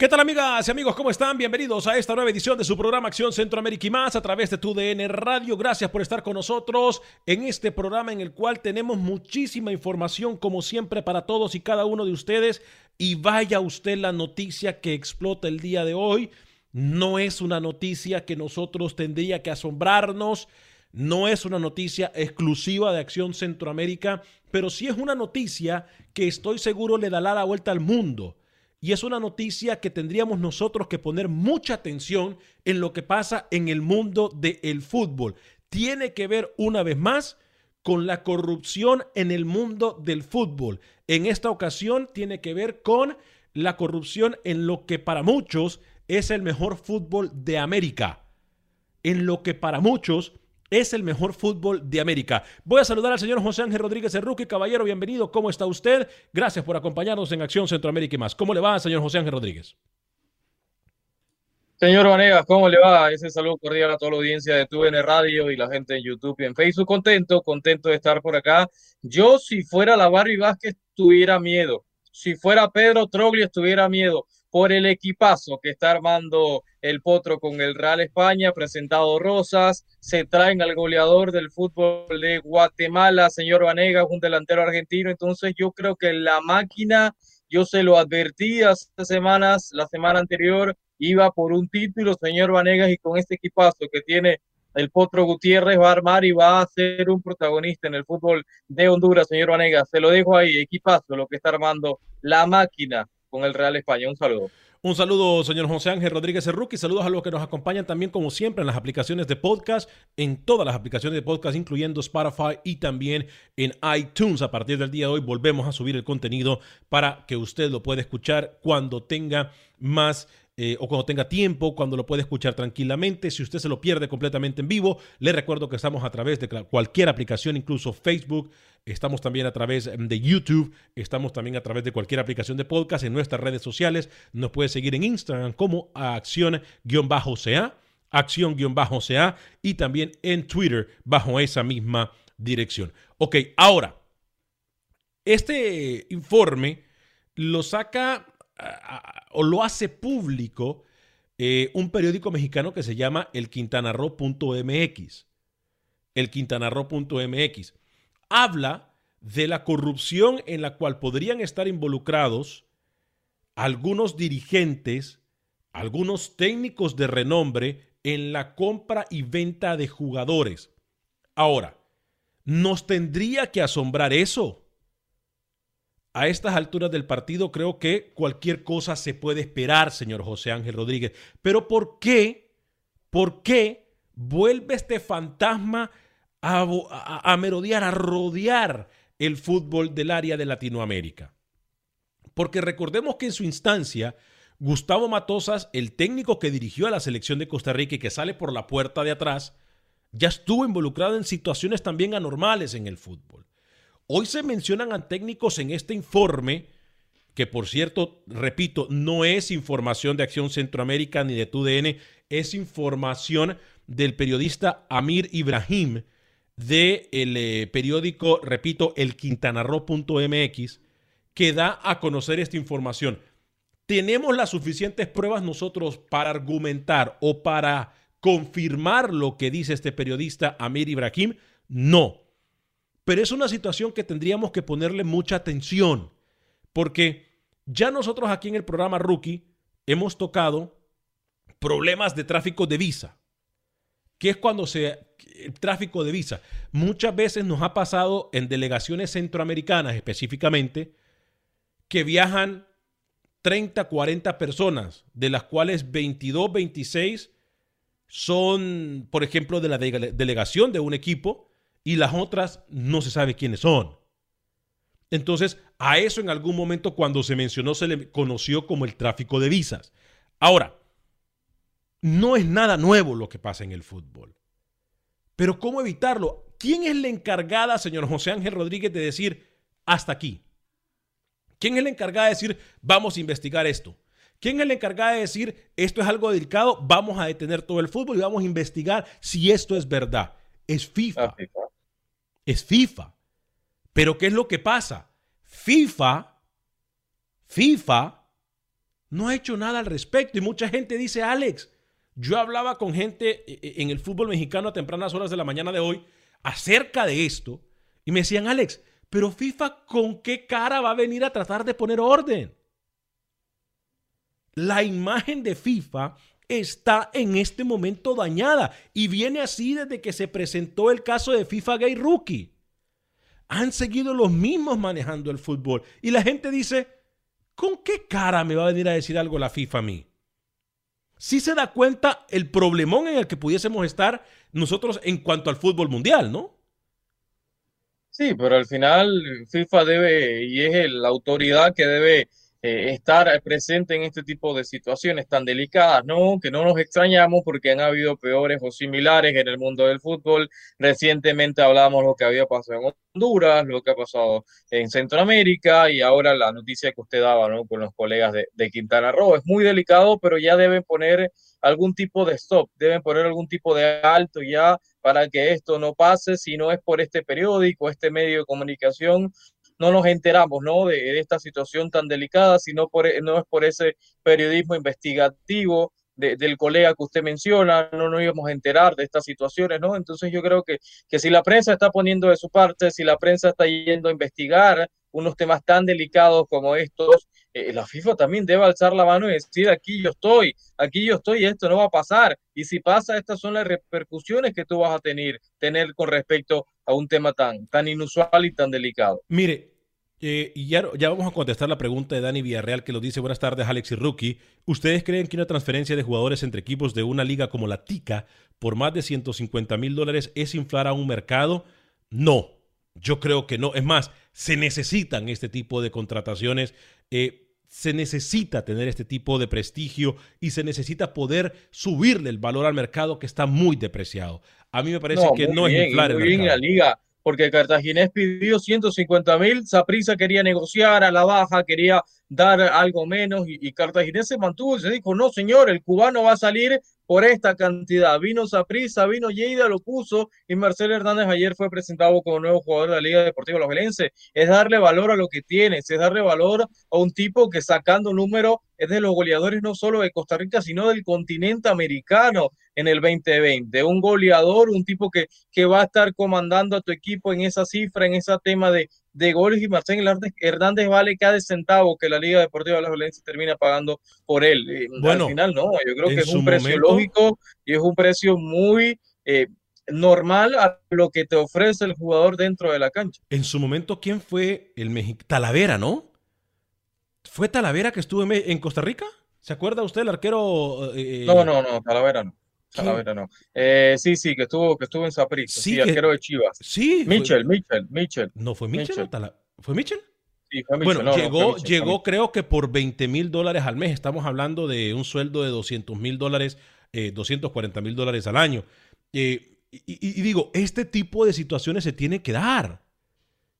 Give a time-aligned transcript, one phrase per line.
[0.00, 0.94] ¿Qué tal amigas y amigos?
[0.94, 1.36] ¿Cómo están?
[1.36, 4.56] Bienvenidos a esta nueva edición de su programa Acción Centroamérica y más a través de
[4.56, 5.56] tu DN Radio.
[5.56, 10.62] Gracias por estar con nosotros en este programa en el cual tenemos muchísima información como
[10.62, 12.62] siempre para todos y cada uno de ustedes.
[12.96, 16.30] Y vaya usted la noticia que explota el día de hoy.
[16.70, 20.46] No es una noticia que nosotros tendría que asombrarnos.
[20.92, 24.22] No es una noticia exclusiva de Acción Centroamérica,
[24.52, 28.37] pero sí es una noticia que estoy seguro le dará la vuelta al mundo.
[28.80, 33.48] Y es una noticia que tendríamos nosotros que poner mucha atención en lo que pasa
[33.50, 35.34] en el mundo del fútbol.
[35.68, 37.38] Tiene que ver una vez más
[37.82, 40.80] con la corrupción en el mundo del fútbol.
[41.08, 43.16] En esta ocasión tiene que ver con
[43.52, 48.24] la corrupción en lo que para muchos es el mejor fútbol de América.
[49.02, 50.34] En lo que para muchos
[50.70, 52.44] es el mejor fútbol de América.
[52.64, 54.46] Voy a saludar al señor José Ángel Rodríguez Cerruque.
[54.46, 55.30] Caballero, bienvenido.
[55.30, 56.08] ¿Cómo está usted?
[56.32, 58.34] Gracias por acompañarnos en Acción Centroamérica y más.
[58.34, 59.76] ¿Cómo le va, señor José Ángel Rodríguez?
[61.76, 63.12] Señor Vanegas, ¿cómo le va?
[63.12, 66.34] Ese saludo cordial a toda la audiencia de TUN Radio y la gente en YouTube
[66.40, 66.86] y en Facebook.
[66.86, 68.66] Contento, contento de estar por acá.
[69.00, 71.84] Yo, si fuera la Barbie Vázquez, tuviera miedo.
[72.10, 77.60] Si fuera Pedro Trogli, estuviera miedo por el equipazo que está armando el Potro con
[77.60, 84.06] el Real España, presentado Rosas, se traen al goleador del fútbol de Guatemala, señor Vanegas,
[84.08, 87.14] un delantero argentino, entonces yo creo que la máquina,
[87.50, 92.90] yo se lo advertí hace semanas, la semana anterior, iba por un título, señor Vanegas,
[92.90, 94.40] y con este equipazo que tiene
[94.74, 98.44] el Potro Gutiérrez va a armar y va a ser un protagonista en el fútbol
[98.68, 103.08] de Honduras, señor Vanegas, se lo dejo ahí, equipazo, lo que está armando la máquina
[103.30, 104.08] con el Real España.
[104.08, 104.50] Un saludo.
[104.80, 106.76] Un saludo, señor José Ángel Rodríguez Cerruqui.
[106.76, 110.44] Saludos a los que nos acompañan también, como siempre, en las aplicaciones de podcast, en
[110.44, 114.40] todas las aplicaciones de podcast, incluyendo Spotify y también en iTunes.
[114.40, 117.82] A partir del día de hoy volvemos a subir el contenido para que usted lo
[117.82, 123.30] pueda escuchar cuando tenga más eh, o cuando tenga tiempo, cuando lo puede escuchar tranquilamente.
[123.30, 126.48] Si usted se lo pierde completamente en vivo, le recuerdo que estamos a través de
[126.48, 128.50] cualquier aplicación, incluso Facebook.
[128.90, 130.74] Estamos también a través de YouTube.
[130.94, 134.08] Estamos también a través de cualquier aplicación de podcast en nuestras redes sociales.
[134.32, 137.76] Nos puede seguir en Instagram como acción-ca,
[138.10, 142.92] acción-ca y también en Twitter bajo esa misma dirección.
[143.18, 143.96] Ok, ahora,
[145.24, 146.84] este informe
[147.34, 148.26] lo saca
[149.32, 150.84] o lo hace público
[151.40, 155.26] eh, un periódico mexicano que se llama el Quintanarro.mx.
[156.14, 157.74] El Quintanarro.mx.
[158.28, 162.66] Habla de la corrupción en la cual podrían estar involucrados
[163.54, 165.20] algunos dirigentes,
[165.72, 170.70] algunos técnicos de renombre en la compra y venta de jugadores.
[171.34, 171.78] Ahora,
[172.44, 174.68] ¿nos tendría que asombrar eso?
[176.18, 180.74] a estas alturas del partido creo que cualquier cosa se puede esperar, señor José Ángel
[180.74, 181.12] Rodríguez.
[181.42, 182.56] Pero ¿por qué?
[183.10, 185.92] ¿Por qué vuelve este fantasma
[186.40, 188.88] a, merodear, a rodear
[189.18, 191.34] el fútbol del área de Latinoamérica?
[192.34, 194.16] Porque recordemos que en su instancia,
[194.58, 198.34] Gustavo Matosas, el técnico que dirigió a la selección de Costa Rica y que sale
[198.34, 199.56] por la puerta de atrás,
[200.12, 203.46] ya estuvo involucrado en situaciones también anormales en el fútbol.
[204.06, 206.66] Hoy se mencionan a técnicos en este informe,
[207.34, 211.98] que por cierto, repito, no es información de Acción Centroamérica ni de TUDN,
[212.30, 216.02] es información del periodista Amir Ibrahim
[216.58, 220.80] del eh, periódico, repito, el Quintanarro.mx,
[221.32, 223.20] que da a conocer esta información.
[223.86, 230.56] ¿Tenemos las suficientes pruebas nosotros para argumentar o para confirmar lo que dice este periodista
[230.58, 231.36] Amir Ibrahim?
[231.68, 232.22] No.
[233.04, 236.10] Pero es una situación que tendríamos que ponerle mucha atención,
[236.72, 237.26] porque
[237.66, 239.46] ya nosotros aquí en el programa Rookie
[239.86, 240.76] hemos tocado
[241.60, 243.16] problemas de tráfico de visa,
[244.18, 246.40] que es cuando se el tráfico de visa.
[246.72, 250.94] Muchas veces nos ha pasado en delegaciones centroamericanas específicamente
[251.88, 252.66] que viajan
[253.42, 257.30] 30, 40 personas, de las cuales 22, 26
[258.06, 261.50] son, por ejemplo, de la delegación de un equipo
[261.84, 263.96] y las otras no se sabe quiénes son.
[265.10, 269.40] Entonces, a eso en algún momento cuando se mencionó se le conoció como el tráfico
[269.40, 269.92] de visas.
[270.38, 270.78] Ahora,
[272.00, 274.34] no es nada nuevo lo que pasa en el fútbol.
[275.38, 276.44] Pero ¿cómo evitarlo?
[276.58, 279.46] ¿Quién es la encargada, señor José Ángel Rodríguez, de decir
[279.86, 280.42] hasta aquí?
[281.60, 283.96] ¿Quién es la encargada de decir vamos a investigar esto?
[284.40, 287.88] ¿Quién es la encargada de decir esto es algo delicado, vamos a detener todo el
[287.88, 290.34] fútbol y vamos a investigar si esto es verdad?
[290.66, 291.36] Es FIFA
[292.48, 293.14] es FIFA.
[293.92, 295.10] Pero ¿qué es lo que pasa?
[295.44, 296.40] FIFA,
[297.46, 298.24] FIFA
[299.10, 301.70] no ha hecho nada al respecto y mucha gente dice, Alex,
[302.20, 305.44] yo hablaba con gente eh, eh, en el fútbol mexicano a tempranas horas de la
[305.44, 306.04] mañana de hoy
[306.42, 307.60] acerca de esto
[308.04, 311.74] y me decían, Alex, pero FIFA con qué cara va a venir a tratar de
[311.74, 312.52] poner orden?
[314.54, 316.16] La imagen de FIFA
[316.48, 321.44] está en este momento dañada y viene así desde que se presentó el caso de
[321.44, 322.52] FIFA Gay Rookie.
[323.46, 326.88] Han seguido los mismos manejando el fútbol y la gente dice,
[327.54, 330.07] ¿con qué cara me va a venir a decir algo la FIFA a mí?
[331.18, 335.56] Si se da cuenta el problemón en el que pudiésemos estar nosotros en cuanto al
[335.56, 336.56] fútbol mundial, ¿no?
[338.10, 342.28] Sí, pero al final FIFA debe y es la autoridad que debe
[342.60, 346.40] eh, estar presente en este tipo de situaciones tan delicadas, ¿no?
[346.40, 350.48] Que no nos extrañamos porque han habido peores o similares en el mundo del fútbol.
[350.78, 356.00] Recientemente hablamos lo que había pasado en Honduras, lo que ha pasado en Centroamérica y
[356.00, 357.64] ahora la noticia que usted daba, ¿no?
[357.64, 359.36] Con los colegas de, de Quintana Roo.
[359.36, 361.30] Es muy delicado, pero ya deben poner
[361.60, 365.94] algún tipo de stop, deben poner algún tipo de alto ya para que esto no
[365.94, 369.32] pase, si no es por este periódico, este medio de comunicación
[369.78, 370.86] no nos enteramos ¿no?
[370.86, 376.56] De, esta situación tan delicada, sino por, e, no es por ese periodismo investigativo del
[376.56, 379.94] colega que usted menciona, no nos íbamos a enterar de estas situaciones, ¿no?
[379.94, 380.78] Entonces yo creo que,
[381.08, 384.12] que si la prensa está poniendo de su parte, si la prensa está yendo a
[384.12, 389.28] investigar unos temas tan delicados como estos, eh, la FIFA también debe alzar la mano
[389.28, 392.36] y decir, aquí yo estoy, aquí yo estoy esto no va a pasar.
[392.54, 396.66] Y si pasa, estas son las repercusiones que tú vas a tener, tener con respecto
[396.84, 399.22] a un tema tan, tan inusual y tan delicado.
[399.28, 399.77] Mire,
[400.20, 403.20] eh, y ya, ya, vamos a contestar la pregunta de Dani Villarreal que lo dice,
[403.20, 404.38] buenas tardes Alex y Rookie.
[404.64, 408.26] ¿Ustedes creen que una transferencia de jugadores entre equipos de una liga como la TICA
[408.58, 411.64] por más de 150 mil dólares es inflar a un mercado?
[412.10, 412.50] No,
[412.94, 413.74] yo creo que no.
[413.74, 416.74] Es más, se necesitan este tipo de contrataciones.
[417.10, 422.66] Eh, se necesita tener este tipo de prestigio y se necesita poder subirle el valor
[422.66, 424.40] al mercado que está muy depreciado.
[424.72, 426.46] A mí me parece que no es inflar el mercado.
[426.46, 432.58] la liga, porque Cartaginés pidió 150 mil, Saprisa quería negociar a la baja, quería dar
[432.58, 436.36] algo menos y, Cartaginés se mantuvo y se dijo, no señor, el cubano va a
[436.38, 438.18] salir por esta cantidad.
[438.18, 442.88] Vino Saprisa, vino Lleida, lo puso y Marcelo Hernández ayer fue presentado como nuevo jugador
[442.88, 444.12] de la Liga Deportiva Los Velense.
[444.32, 448.14] Es darle valor a lo que tiene, es darle valor a un tipo que sacando
[448.14, 452.86] número es de los goleadores no solo de Costa Rica, sino del continente americano en
[452.86, 453.82] el 2020.
[453.82, 457.64] Un goleador, un tipo que, que va a estar comandando a tu equipo en esa
[457.64, 462.20] cifra, en ese tema de, de goles y Marcelo Hernández vale cada centavo que la
[462.20, 464.88] Liga Deportiva de la Valencia termina pagando por él.
[465.00, 468.38] Bueno, al final no, yo creo que es un precio lógico y es un precio
[468.38, 469.48] muy eh,
[469.88, 473.20] normal a lo que te ofrece el jugador dentro de la cancha.
[473.28, 475.26] En su momento, ¿quién fue el mexicano?
[475.26, 476.12] Talavera, ¿no?
[477.24, 479.06] ¿Fue Talavera que estuvo en, Costa Rica?
[479.40, 480.94] ¿Se acuerda usted el arquero?
[480.94, 482.38] Eh, no, no, no, Talavera no.
[482.72, 483.28] Talavera no.
[483.54, 485.60] Eh, sí, sí, que estuvo, que estuvo en Saprissa.
[485.60, 486.58] Sí, arquero de Chivas.
[486.60, 487.04] Sí.
[487.06, 488.30] Mitchell, Mitchell, Mitchell.
[488.34, 489.08] ¿No fue Mitchell?
[489.58, 490.00] ¿Fue Mitchell?
[490.50, 490.96] Sí, fue Mitchell.
[490.96, 493.92] Bueno, llegó, llegó creo que por 20 mil dólares al mes.
[493.92, 496.58] Estamos hablando de un sueldo de 200 mil dólares,
[496.92, 498.64] 240 mil dólares al año.
[499.12, 502.82] y, digo, este tipo de situaciones se tiene que dar.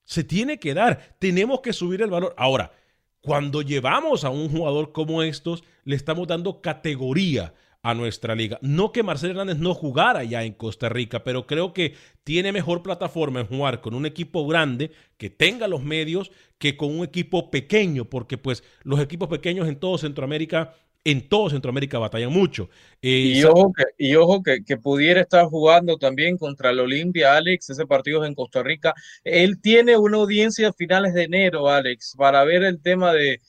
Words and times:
Se 0.05 0.25
tiene 0.25 0.59
que 0.59 0.75
dar. 0.75 1.17
Tenemos 1.19 1.61
que 1.61 1.73
subir 1.73 2.01
el 2.03 2.11
valor. 2.11 2.35
Ahora, 2.39 2.73
cuando 3.21 3.63
llevamos 3.63 4.25
a 4.25 4.31
un 4.31 4.49
jugador 4.49 4.93
como 4.93 5.23
estos, 5.23 5.65
le 5.85 5.97
estamos 5.97 6.27
dando 6.29 6.61
categoría 6.63 7.53
a 7.89 7.95
nuestra 7.95 8.35
liga. 8.35 8.59
No 8.61 8.93
que 8.93 9.03
Marcelo 9.03 9.31
Hernández 9.31 9.57
no 9.57 9.73
jugara 9.73 10.23
ya 10.23 10.45
en 10.45 10.53
Costa 10.53 10.91
Rica, 10.91 11.25
pero 11.25 11.47
creo 11.47 11.73
que 11.73 11.95
tiene 12.23 12.53
mejor 12.53 12.83
plataforma 12.83 13.41
en 13.41 13.47
jugar 13.47 13.81
con 13.81 13.95
un 13.95 14.05
equipo 14.05 14.47
grande 14.47 14.91
que 15.17 15.31
tenga 15.31 15.67
los 15.69 15.83
medios 15.83 16.31
que 16.59 16.77
con 16.77 16.95
un 16.95 17.03
equipo 17.03 17.51
pequeño, 17.51 18.05
porque 18.05 18.37
pues 18.37 18.63
los 18.83 19.01
equipos 19.01 19.29
pequeños 19.29 19.67
en 19.69 19.77
todo 19.77 19.97
Centroamérica 19.97 20.75
en 21.05 21.27
todo 21.31 21.49
Centroamérica 21.49 21.99
batallan 21.99 22.31
mucho. 22.31 22.69
Eh, 23.01 23.33
y, 23.37 23.45
ojo, 23.45 23.73
que, 23.73 23.85
y 23.97 24.15
ojo 24.17 24.43
que, 24.43 24.63
que, 24.63 24.77
pudiera 24.77 25.23
estar 25.23 25.47
jugando 25.47 25.97
también 25.97 26.37
contra 26.37 26.69
el 26.69 26.81
Olimpia, 26.81 27.37
Alex, 27.37 27.71
ese 27.71 27.87
partido 27.87 28.23
es 28.23 28.29
en 28.29 28.35
Costa 28.35 28.63
Rica. 28.63 28.93
Él 29.25 29.59
tiene 29.63 29.97
una 29.97 30.19
audiencia 30.19 30.69
a 30.69 30.73
finales 30.75 31.15
de 31.15 31.23
enero, 31.23 31.71
Alex, 31.71 32.15
para 32.19 32.45
ver 32.45 32.65
el 32.65 32.83
tema 32.83 33.15
de, 33.15 33.41